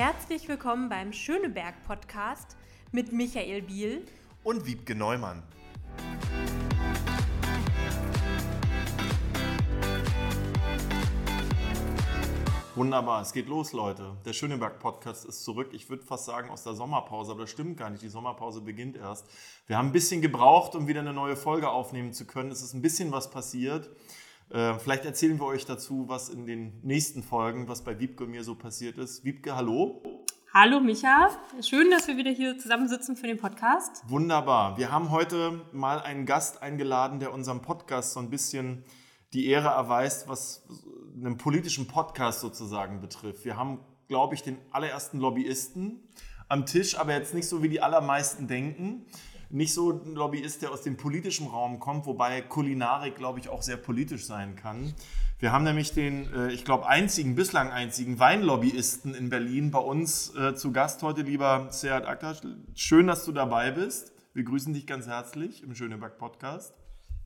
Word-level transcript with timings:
herzlich 0.00 0.48
willkommen 0.48 0.88
beim 0.88 1.12
Schöneberg 1.12 1.74
Podcast 1.86 2.56
mit 2.90 3.12
Michael 3.12 3.60
Biel 3.60 4.06
und 4.42 4.64
Wiebke 4.64 4.94
Neumann. 4.94 5.42
Wunderbar, 12.74 13.20
es 13.20 13.34
geht 13.34 13.46
los, 13.46 13.74
Leute. 13.74 14.16
Der 14.24 14.32
Schöneberg-Podcast 14.32 15.26
ist 15.26 15.44
zurück. 15.44 15.68
Ich 15.72 15.90
würde 15.90 16.02
fast 16.02 16.24
sagen 16.24 16.48
aus 16.48 16.62
der 16.62 16.72
Sommerpause, 16.72 17.32
aber 17.32 17.42
das 17.42 17.50
stimmt 17.50 17.76
gar 17.76 17.90
nicht. 17.90 18.02
Die 18.02 18.08
Sommerpause 18.08 18.62
beginnt 18.62 18.96
erst. 18.96 19.26
Wir 19.66 19.76
haben 19.76 19.88
ein 19.88 19.92
bisschen 19.92 20.22
gebraucht, 20.22 20.74
um 20.74 20.88
wieder 20.88 21.00
eine 21.00 21.12
neue 21.12 21.36
Folge 21.36 21.68
aufnehmen 21.68 22.14
zu 22.14 22.26
können. 22.26 22.50
Es 22.50 22.62
ist 22.62 22.72
ein 22.72 22.80
bisschen 22.80 23.12
was 23.12 23.30
passiert. 23.30 23.90
Äh, 24.50 24.74
vielleicht 24.80 25.04
erzählen 25.04 25.38
wir 25.38 25.46
euch 25.46 25.64
dazu, 25.64 26.08
was 26.08 26.28
in 26.28 26.44
den 26.44 26.72
nächsten 26.82 27.22
Folgen, 27.22 27.68
was 27.68 27.84
bei 27.84 28.00
Wiebke 28.00 28.24
und 28.24 28.30
mir 28.30 28.42
so 28.42 28.56
passiert 28.56 28.98
ist. 28.98 29.24
Wiebke, 29.24 29.54
hallo. 29.54 30.02
Hallo 30.52 30.80
Micha, 30.80 31.30
schön, 31.60 31.92
dass 31.92 32.08
wir 32.08 32.16
wieder 32.16 32.32
hier 32.32 32.58
zusammensitzen 32.58 33.16
für 33.16 33.28
den 33.28 33.38
Podcast. 33.38 34.02
Wunderbar. 34.08 34.76
Wir 34.76 34.90
haben 34.90 35.12
heute 35.12 35.64
mal 35.72 36.00
einen 36.00 36.26
Gast 36.26 36.60
eingeladen, 36.60 37.20
der 37.20 37.32
unserem 37.32 37.62
Podcast 37.62 38.14
so 38.14 38.18
ein 38.18 38.30
bisschen 38.30 38.82
die 39.32 39.46
Ehre 39.46 39.68
erweist, 39.68 40.26
was 40.26 40.66
einen 41.14 41.36
politischen 41.36 41.86
Podcast 41.86 42.40
sozusagen 42.40 43.00
betrifft. 43.00 43.44
Wir 43.44 43.56
haben, 43.56 43.78
glaube 44.08 44.34
ich, 44.34 44.42
den 44.42 44.58
allerersten 44.72 45.20
Lobbyisten 45.20 46.00
am 46.48 46.66
Tisch, 46.66 46.98
aber 46.98 47.12
jetzt 47.12 47.34
nicht 47.34 47.46
so, 47.46 47.62
wie 47.62 47.68
die 47.68 47.80
allermeisten 47.80 48.48
denken. 48.48 49.06
Nicht 49.52 49.74
so 49.74 49.90
ein 49.90 50.14
Lobbyist, 50.14 50.62
der 50.62 50.70
aus 50.70 50.82
dem 50.82 50.96
politischen 50.96 51.48
Raum 51.48 51.80
kommt, 51.80 52.06
wobei 52.06 52.40
Kulinarik, 52.40 53.16
glaube 53.16 53.40
ich, 53.40 53.48
auch 53.48 53.62
sehr 53.62 53.76
politisch 53.76 54.24
sein 54.24 54.54
kann. 54.54 54.94
Wir 55.40 55.50
haben 55.50 55.64
nämlich 55.64 55.92
den, 55.92 56.32
äh, 56.32 56.52
ich 56.52 56.64
glaube, 56.64 56.86
einzigen, 56.86 57.34
bislang 57.34 57.72
einzigen 57.72 58.20
Weinlobbyisten 58.20 59.12
in 59.12 59.28
Berlin 59.28 59.72
bei 59.72 59.80
uns 59.80 60.32
äh, 60.36 60.54
zu 60.54 60.70
Gast 60.70 61.02
heute, 61.02 61.22
lieber 61.22 61.66
Seat 61.70 62.06
Aktasch. 62.06 62.38
Schön, 62.76 63.08
dass 63.08 63.24
du 63.24 63.32
dabei 63.32 63.72
bist. 63.72 64.12
Wir 64.34 64.44
grüßen 64.44 64.72
dich 64.72 64.86
ganz 64.86 65.08
herzlich 65.08 65.64
im 65.64 65.74
Schöneberg 65.74 66.16
Podcast. 66.16 66.72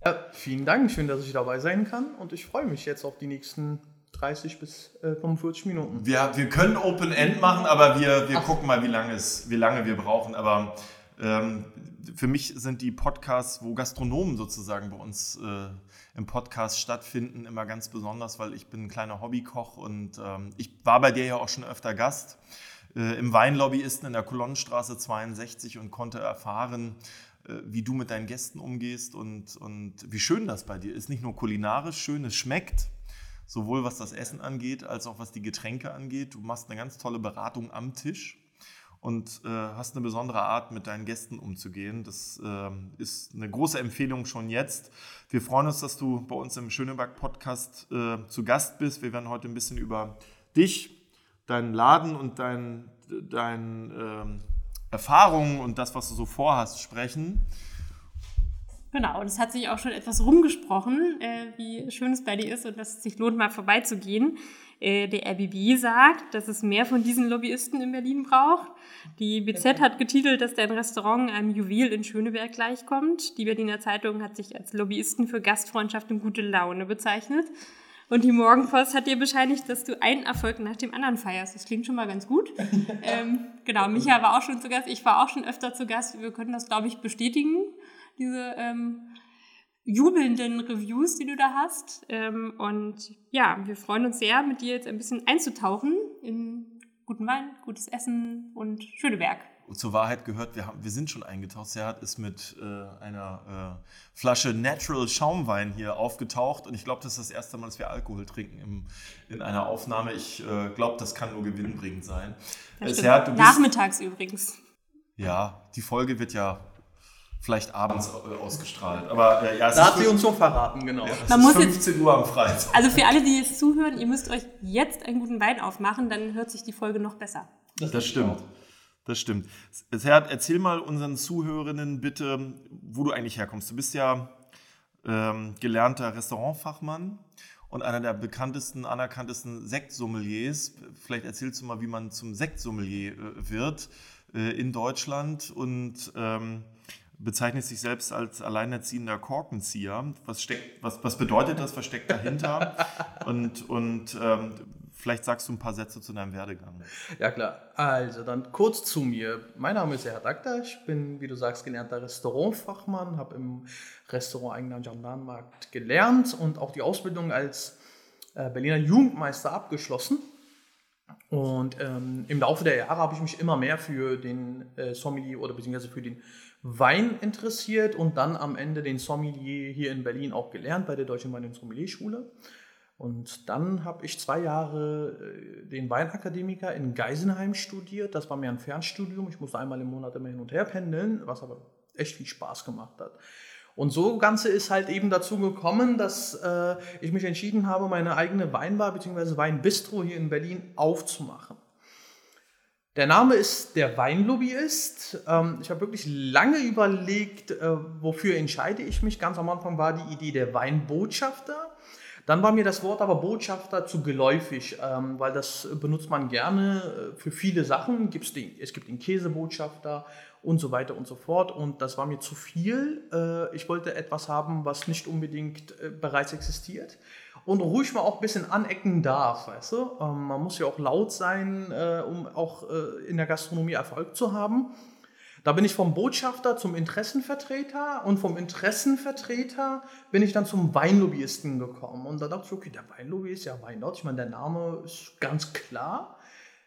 Ja, 0.07 0.17
vielen 0.33 0.65
Dank, 0.65 0.91
schön, 0.91 1.09
dass 1.09 1.27
ich 1.27 1.33
dabei 1.33 1.59
sein 1.59 1.85
kann 1.85 2.15
und 2.15 2.33
ich 2.33 2.47
freue 2.47 2.65
mich 2.65 2.87
jetzt 2.87 3.05
auf 3.05 3.19
die 3.19 3.27
nächsten 3.27 3.81
30 4.13 4.61
bis 4.61 4.95
äh, 5.03 5.15
45 5.15 5.67
Minuten. 5.67 6.07
Wir, 6.07 6.31
wir 6.37 6.49
können 6.49 6.79
Open 6.79 7.13
End 7.13 7.43
machen, 7.43 7.67
aber 7.67 8.01
wir, 8.01 8.31
wir 8.31 8.37
gucken 8.37 8.67
mal, 8.67 8.83
wie 8.83 8.87
lange, 8.87 9.13
es, 9.13 9.51
wie 9.51 9.57
lange 9.57 9.85
wir 9.85 9.97
brauchen. 9.97 10.35
Aber 10.35 10.75
ähm, 11.21 11.65
für 12.15 12.27
mich 12.27 12.55
sind 12.57 12.83
die 12.83 12.91
Podcasts, 12.91 13.63
wo 13.63 13.75
Gastronomen 13.75 14.37
sozusagen 14.37 14.91
bei 14.91 14.97
uns 14.97 15.37
äh, 15.37 15.69
im 16.15 16.27
Podcast 16.27 16.81
stattfinden, 16.81 17.47
immer 17.47 17.67
ganz 17.67 17.89
besonders, 17.89 18.39
weil 18.39 18.55
ich 18.55 18.69
bin 18.69 18.85
ein 18.85 18.89
kleiner 18.89 19.21
Hobbykoch 19.21 19.77
und 19.77 20.19
ähm, 20.23 20.51
ich 20.57 20.71
war 20.85 21.01
bei 21.01 21.13
dir 21.13 21.25
ja 21.25 21.37
auch 21.37 21.49
schon 21.49 21.65
öfter 21.65 21.95
Gast 21.95 22.39
äh, 22.97 23.19
im 23.19 23.33
Weinlobbyisten 23.33 24.07
in 24.07 24.13
der 24.13 24.23
Kolonnenstraße 24.23 24.99
62 24.99 25.79
und 25.79 25.91
konnte 25.91 26.19
erfahren, 26.19 26.95
äh, 27.47 27.55
wie 27.65 27.83
du 27.83 27.95
mit 27.95 28.11
deinen 28.11 28.27
Gästen 28.27 28.59
umgehst 28.59 29.15
und, 29.15 29.57
und 29.57 29.95
wie 30.11 30.21
schön 30.21 30.47
das 30.47 30.65
bei 30.65 30.79
dir 30.79 30.95
ist. 30.95 31.09
Nicht 31.09 31.23
nur 31.23 31.35
kulinarisch 31.35 31.99
schön, 31.99 32.25
es 32.25 32.35
schmeckt, 32.35 32.89
sowohl 33.47 33.85
was 33.85 33.99
das 33.99 34.13
Essen 34.13 34.41
angeht, 34.41 34.85
als 34.85 35.07
auch 35.07 35.19
was 35.19 35.33
die 35.33 35.43
Getränke 35.43 35.93
angeht. 35.93 36.35
Du 36.35 36.41
machst 36.41 36.69
eine 36.69 36.77
ganz 36.77 36.99
tolle 36.99 37.19
Beratung 37.19 37.71
am 37.73 37.95
Tisch 37.95 38.44
und 39.05 39.43
äh, 39.45 39.49
hast 39.49 39.95
eine 39.95 40.03
besondere 40.03 40.41
Art, 40.41 40.73
mit 40.73 40.87
deinen 40.87 41.05
Gästen 41.05 41.39
umzugehen. 41.39 42.05
Das 42.05 42.41
äh, 42.43 42.71
ist 42.97 43.35
eine 43.35 43.51
große 43.51 43.79
Empfehlung 43.79 44.25
schon 44.25 44.49
jetzt. 44.49 44.91
Wir 45.29 45.43
freuen 45.43 45.67
uns, 45.67 45.81
dass 45.81 45.99
du 45.99 46.23
bei 46.23 46.35
uns 46.35 46.57
im 46.57 46.71
Schöneberg-Podcast 46.71 47.87
äh, 47.93 48.27
zu 48.29 48.45
Gast 48.45 48.79
bist. 48.79 49.03
Wir 49.03 49.13
werden 49.13 49.29
heute 49.29 49.47
ein 49.47 49.53
bisschen 49.53 49.77
über 49.77 50.17
dich, 50.57 51.07
deinen 51.45 51.75
Laden 51.75 52.17
und 52.17 52.39
dein, 52.39 52.89
dein 53.29 53.93
ähm, 53.95 54.41
Erfahrungen 54.91 55.61
und 55.61 55.77
das, 55.77 55.95
was 55.95 56.09
du 56.09 56.15
so 56.15 56.25
vorhast, 56.25 56.81
sprechen. 56.81 57.43
Genau, 58.95 59.21
und 59.21 59.27
es 59.27 59.41
hat 59.41 59.51
sich 59.51 59.69
auch 59.69 59.79
schon 59.79 59.91
etwas 59.91 60.25
rumgesprochen, 60.25 61.21
äh, 61.21 61.47
wie 61.57 61.91
schön 61.91 62.13
es 62.13 62.23
bei 62.23 62.37
dir 62.37 62.55
ist 62.55 62.65
und 62.65 62.79
dass 62.79 62.99
es 62.99 63.03
sich 63.03 63.19
lohnt, 63.19 63.37
mal 63.37 63.51
vorbeizugehen. 63.51 64.39
Äh, 64.79 65.09
der 65.09 65.27
RBB 65.33 65.77
sagt, 65.77 66.33
dass 66.33 66.47
es 66.47 66.63
mehr 66.63 66.87
von 66.87 67.03
diesen 67.03 67.29
Lobbyisten 67.29 67.81
in 67.81 67.91
Berlin 67.91 68.23
braucht. 68.23 68.71
Die 69.19 69.41
BZ 69.41 69.81
hat 69.81 69.99
getitelt, 69.99 70.41
dass 70.41 70.55
dein 70.55 70.71
Restaurant 70.71 71.29
einem 71.29 71.51
Juwel 71.51 71.89
in 71.89 72.05
Schöneberg 72.05 72.53
gleichkommt. 72.53 73.37
Die 73.37 73.47
Berliner 73.47 73.81
Zeitung 73.81 74.23
hat 74.23 74.37
sich 74.37 74.55
als 74.55 74.73
Lobbyisten 74.73 75.27
für 75.27 75.41
Gastfreundschaft 75.41 76.13
und 76.13 76.21
gute 76.21 76.43
Laune 76.43 76.87
bezeichnet. 76.87 77.47
Und 78.11 78.23
die 78.23 78.31
Morgenpost 78.31 78.95
hat 78.95 79.09
dir 79.09 79.19
bescheinigt, 79.19 79.69
dass 79.69 79.83
du 79.83 80.01
einen 80.01 80.23
Erfolg 80.23 80.61
nach 80.61 80.77
dem 80.77 80.95
anderen 80.95 81.17
feierst. 81.17 81.57
Das 81.57 81.65
klingt 81.65 81.85
schon 81.85 81.97
mal 81.97 82.07
ganz 82.07 82.29
gut. 82.29 82.53
ähm, 83.03 83.41
genau, 83.65 83.89
Micha 83.89 84.23
war 84.23 84.37
auch 84.39 84.43
schon 84.43 84.61
zu 84.61 84.69
Gast. 84.69 84.87
Ich 84.87 85.05
war 85.05 85.25
auch 85.25 85.29
schon 85.29 85.45
öfter 85.45 85.75
zu 85.75 85.85
Gast. 85.85 86.21
Wir 86.21 86.31
können 86.31 86.53
das, 86.53 86.67
glaube 86.67 86.87
ich, 86.87 86.99
bestätigen, 86.99 87.57
diese 88.19 88.55
ähm, 88.57 89.01
jubelnden 89.85 90.61
Reviews, 90.61 91.17
die 91.17 91.27
du 91.27 91.37
da 91.37 91.53
hast. 91.55 92.07
Ähm, 92.09 92.55
und 92.59 93.15
ja, 93.31 93.61
wir 93.65 93.77
freuen 93.77 94.07
uns 94.07 94.19
sehr, 94.19 94.43
mit 94.43 94.61
dir 94.61 94.75
jetzt 94.75 94.87
ein 94.87 94.97
bisschen 94.97 95.27
einzutauchen 95.27 95.97
in 96.23 96.81
guten 97.07 97.27
Wein, 97.27 97.51
gutes 97.65 97.89
Essen 97.89 98.53
und 98.55 98.83
Schöneberg 98.83 99.39
zur 99.73 99.93
Wahrheit 99.93 100.25
gehört, 100.25 100.57
wir, 100.57 100.67
haben, 100.67 100.83
wir 100.83 100.91
sind 100.91 101.11
schon 101.11 101.23
eingetaucht. 101.23 101.69
Serhat 101.69 102.03
ist 102.03 102.19
mit 102.19 102.57
äh, 102.61 103.03
einer 103.03 103.81
äh, 103.83 103.89
Flasche 104.15 104.53
Natural 104.53 105.09
Schaumwein 105.09 105.73
hier 105.73 105.97
aufgetaucht 105.97 106.67
und 106.67 106.75
ich 106.75 106.85
glaube, 106.85 107.03
das 107.03 107.19
ist 107.19 107.31
das 107.31 107.37
erste 107.37 107.57
Mal, 107.57 107.67
dass 107.67 107.79
wir 107.79 107.91
Alkohol 107.91 108.27
trinken 108.27 108.59
im, 108.59 108.87
in 109.29 109.43
einer 109.43 109.67
Aufnahme. 109.67 110.13
Ich 110.13 110.45
äh, 110.47 110.69
glaube, 110.71 110.97
das 110.99 111.15
kann 111.15 111.33
nur 111.33 111.43
gewinnbringend 111.43 112.05
sein. 112.05 112.35
Serhat, 112.87 113.27
bist, 113.27 113.39
Nachmittags 113.39 114.01
übrigens. 114.01 114.59
Ja, 115.17 115.69
die 115.77 115.83
Folge 115.83 116.19
wird 116.19 116.33
ja 116.33 116.61
vielleicht 117.45 117.75
abends 117.75 118.09
äh, 118.09 118.43
ausgestrahlt. 118.43 119.11
Aber 119.11 119.43
äh, 119.43 119.59
ja, 119.59 119.69
es 119.69 119.77
da 119.77 119.87
hat 119.87 119.99
sie 119.99 120.07
uns 120.07 120.23
schon 120.23 120.35
verraten, 120.35 120.87
genau. 120.87 121.07
Ja, 121.07 121.13
es 121.23 121.29
Man 121.29 121.41
ist 121.43 121.57
15 121.57 122.01
Uhr 122.01 122.17
am 122.17 122.25
Freitag. 122.25 122.75
Also 122.75 122.89
für 122.89 123.05
alle, 123.05 123.23
die 123.23 123.37
jetzt 123.37 123.59
zuhören, 123.59 123.99
ihr 123.99 124.07
müsst 124.07 124.31
euch 124.31 124.43
jetzt 124.63 125.05
einen 125.07 125.21
guten 125.21 125.39
Wein 125.41 125.61
aufmachen, 125.61 126.09
dann 126.09 126.33
hört 126.33 126.51
sich 126.51 126.63
die 126.63 126.73
Folge 126.73 127.01
noch 127.01 127.17
besser. 127.17 127.47
Das, 127.77 127.91
das 127.91 128.07
stimmt. 128.07 128.43
Das 129.05 129.19
stimmt. 129.19 129.47
Serhat, 129.91 130.31
erzähl 130.31 130.59
mal 130.59 130.79
unseren 130.79 131.19
Zuhörerinnen 131.19 132.01
bitte, 132.01 132.55
wo 132.71 133.05
du 133.05 133.13
eigentlich 133.13 133.37
herkommst. 133.37 133.71
Du 133.71 133.77
bist 133.77 133.93
ja 133.93 134.31
ähm, 135.05 135.55
gelernter 135.61 136.17
Restaurantfachmann 136.17 137.19
und 137.69 137.83
einer 137.83 138.01
der 138.01 138.15
bekanntesten, 138.15 138.87
anerkanntesten 138.87 139.69
Sektsommeliers. 139.69 140.73
Vielleicht 141.05 141.27
erzählst 141.27 141.61
du 141.61 141.67
mal, 141.67 141.83
wie 141.83 141.87
man 141.87 142.11
zum 142.11 142.35
Sektsommelier 142.35 143.13
äh, 143.13 143.51
wird 143.51 143.91
äh, 144.35 144.59
in 144.59 144.73
Deutschland 144.73 145.51
und 145.51 146.11
ähm, 146.17 146.65
bezeichnet 147.25 147.65
sich 147.65 147.81
selbst 147.81 148.13
als 148.13 148.43
alleinerziehender 148.43 149.19
Korkenzieher. 149.19 150.13
Was, 150.27 150.43
steckt, 150.43 150.83
was, 150.83 151.03
was 151.03 151.19
bedeutet 151.19 151.59
das? 151.59 151.77
Was 151.77 151.85
steckt 151.85 152.11
dahinter? 152.11 152.77
und 153.27 153.69
und 153.69 154.17
ähm, 154.21 154.55
Vielleicht 155.05 155.27
sagst 155.27 155.49
du 155.51 155.53
ein 155.53 155.59
paar 155.59 155.75
Sätze 155.75 156.01
zu 156.01 156.15
deinem 156.15 156.33
Werdegang. 156.33 156.81
Ja, 157.19 157.31
klar. 157.31 157.61
Also 157.75 158.23
dann 158.23 158.53
kurz 158.53 158.85
zu 158.87 159.03
mir. 159.03 159.39
Mein 159.55 159.75
Name 159.75 159.97
ist 159.97 160.07
Erhard 160.07 160.25
Akta. 160.25 160.61
Ich 160.63 160.79
bin, 160.87 161.21
wie 161.21 161.27
du 161.27 161.35
sagst, 161.35 161.63
gelernter 161.63 162.01
Restaurantfachmann, 162.01 163.19
habe 163.19 163.35
im 163.35 163.67
Restaurant 164.09 164.57
Eigener 164.57 164.81
Gendarmenmarkt 164.81 165.73
gelernt 165.73 166.35
und 166.41 166.57
auch 166.57 166.71
die 166.71 166.81
Ausbildung 166.81 167.33
als 167.33 167.79
äh, 168.35 168.49
Berliner 168.49 168.79
Jugendmeister 168.79 169.53
abgeschlossen. 169.53 170.21
Und 171.29 171.77
ähm, 171.81 172.25
im 172.29 172.41
Laufe 172.41 172.65
der 172.65 172.77
Jahre 172.77 172.97
habe 172.97 173.15
ich 173.15 173.21
mich 173.21 173.41
immer 173.41 173.59
mehr 173.59 173.77
für 173.77 174.17
den 174.17 174.75
äh, 174.77 174.95
Sommelier 174.95 175.39
oder 175.39 175.53
beziehungsweise 175.53 175.91
für 175.91 176.01
den 176.01 176.23
Wein 176.67 177.19
interessiert 177.21 177.95
und 177.95 178.17
dann 178.17 178.39
am 178.39 178.57
Ende 178.57 178.83
den 178.83 178.99
Sommelier 178.99 179.71
hier 179.71 179.93
in 179.93 180.03
Berlin 180.03 180.33
auch 180.33 180.51
gelernt 180.51 180.87
bei 180.87 180.97
der 180.97 181.05
Deutschen 181.05 181.31
Wein- 181.31 181.45
und 181.45 181.55
Sommelierschule. 181.55 182.33
Und 182.97 183.51
dann 183.51 183.85
habe 183.85 184.07
ich 184.07 184.19
zwei 184.19 184.41
Jahre 184.41 185.19
äh, 185.21 185.69
den 185.69 185.91
Weinakademiker 185.91 186.75
in 186.75 186.95
Geisenheim 186.95 187.53
studiert. 187.53 188.15
Das 188.15 188.31
war 188.31 188.39
mir 188.39 188.49
ein 188.49 188.59
Fernstudium. 188.59 189.29
Ich 189.29 189.41
musste 189.41 189.59
einmal 189.59 189.79
im 189.79 189.89
Monat 189.89 190.17
immer 190.17 190.29
hin 190.29 190.41
und 190.41 190.53
her 190.53 190.65
pendeln, 190.65 191.21
was 191.27 191.43
aber 191.43 191.61
echt 191.97 192.17
viel 192.17 192.27
Spaß 192.27 192.65
gemacht 192.65 192.99
hat. 192.99 193.13
Und 193.77 193.91
so 193.91 194.17
Ganze 194.17 194.49
ist 194.49 194.71
halt 194.71 194.89
eben 194.89 195.11
dazu 195.11 195.39
gekommen, 195.39 195.99
dass 195.99 196.33
äh, 196.35 196.77
ich 197.03 197.13
mich 197.13 197.25
entschieden 197.25 197.67
habe, 197.67 197.89
meine 197.89 198.17
eigene 198.17 198.55
Weinbar 198.55 198.95
bzw. 198.95 199.37
Weinbistro 199.37 200.03
hier 200.03 200.17
in 200.17 200.31
Berlin 200.31 200.73
aufzumachen. 200.77 201.57
Der 202.97 203.09
Name 203.09 203.35
ist 203.35 203.75
der 203.75 203.97
Weinlobbyist. 203.97 205.25
Ähm, 205.27 205.59
ich 205.61 205.69
habe 205.71 205.81
wirklich 205.81 206.07
lange 206.07 206.59
überlegt, 206.59 207.51
äh, 207.51 207.77
wofür 208.01 208.37
entscheide 208.37 208.83
ich 208.83 209.03
mich. 209.03 209.19
Ganz 209.19 209.37
am 209.37 209.49
Anfang 209.49 209.79
war 209.79 209.95
die 209.95 210.15
Idee 210.15 210.31
der 210.31 210.55
Weinbotschafter. 210.55 211.73
Dann 212.25 212.41
war 212.45 212.53
mir 212.53 212.63
das 212.63 212.85
Wort 212.85 213.03
aber 213.03 213.17
Botschafter 213.17 213.85
zu 213.87 214.03
geläufig, 214.05 214.79
ähm, 214.81 215.19
weil 215.19 215.33
das 215.33 215.69
benutzt 215.81 216.09
man 216.09 216.29
gerne 216.29 217.13
äh, 217.15 217.17
für 217.19 217.33
viele 217.33 217.65
Sachen. 217.65 218.11
Es 218.61 218.73
gibt 218.73 218.87
den 218.87 219.01
Käsebotschafter 219.01 220.07
und 220.43 220.61
so 220.61 220.71
weiter 220.71 220.97
und 220.97 221.09
so 221.09 221.17
fort. 221.17 221.51
Und 221.51 221.83
das 221.83 221.99
war 221.99 222.07
mir 222.07 222.21
zu 222.21 222.37
viel. 222.37 223.03
Äh, 223.13 223.57
ich 223.57 223.69
wollte 223.69 223.97
etwas 223.97 224.29
haben, 224.29 224.65
was 224.65 224.87
nicht 224.87 225.09
unbedingt 225.09 225.75
bereits 226.01 226.33
existiert. 226.33 226.97
Und 227.47 227.61
ruhig 227.61 227.93
mal 227.93 228.01
auch 228.01 228.17
ein 228.17 228.21
bisschen 228.21 228.51
anecken 228.51 229.03
darf, 229.03 229.49
weißt 229.49 229.73
du? 229.73 229.91
Ähm, 230.01 230.25
man 230.25 230.43
muss 230.43 230.59
ja 230.59 230.67
auch 230.67 230.79
laut 230.79 231.13
sein, 231.13 231.71
äh, 231.71 232.03
um 232.07 232.27
auch 232.27 232.69
äh, 232.71 233.07
in 233.07 233.17
der 233.17 233.27
Gastronomie 233.27 233.75
Erfolg 233.75 234.17
zu 234.17 234.33
haben. 234.33 234.75
Da 235.45 235.53
bin 235.53 235.67
ich 235.67 235.75
vom 235.75 235.93
Botschafter 235.93 236.57
zum 236.57 236.75
Interessenvertreter 236.75 238.07
und 238.07 238.19
vom 238.19 238.39
Interessenvertreter 238.39 239.83
bin 240.11 240.23
ich 240.23 240.33
dann 240.33 240.47
zum 240.47 240.75
Weinlobbyisten 240.75 241.59
gekommen. 241.59 242.07
Und 242.07 242.23
da 242.23 242.29
dachte 242.29 242.47
ich, 242.47 242.53
okay, 242.53 242.71
der 242.71 242.85
Weinlobby 242.97 243.33
ist 243.33 243.45
ja 243.45 243.61
Weinlaut. 243.61 243.99
Ich 243.99 244.05
meine, 244.05 244.17
der 244.17 244.31
Name 244.31 244.81
ist 244.87 245.21
ganz 245.21 245.53
klar. 245.53 246.17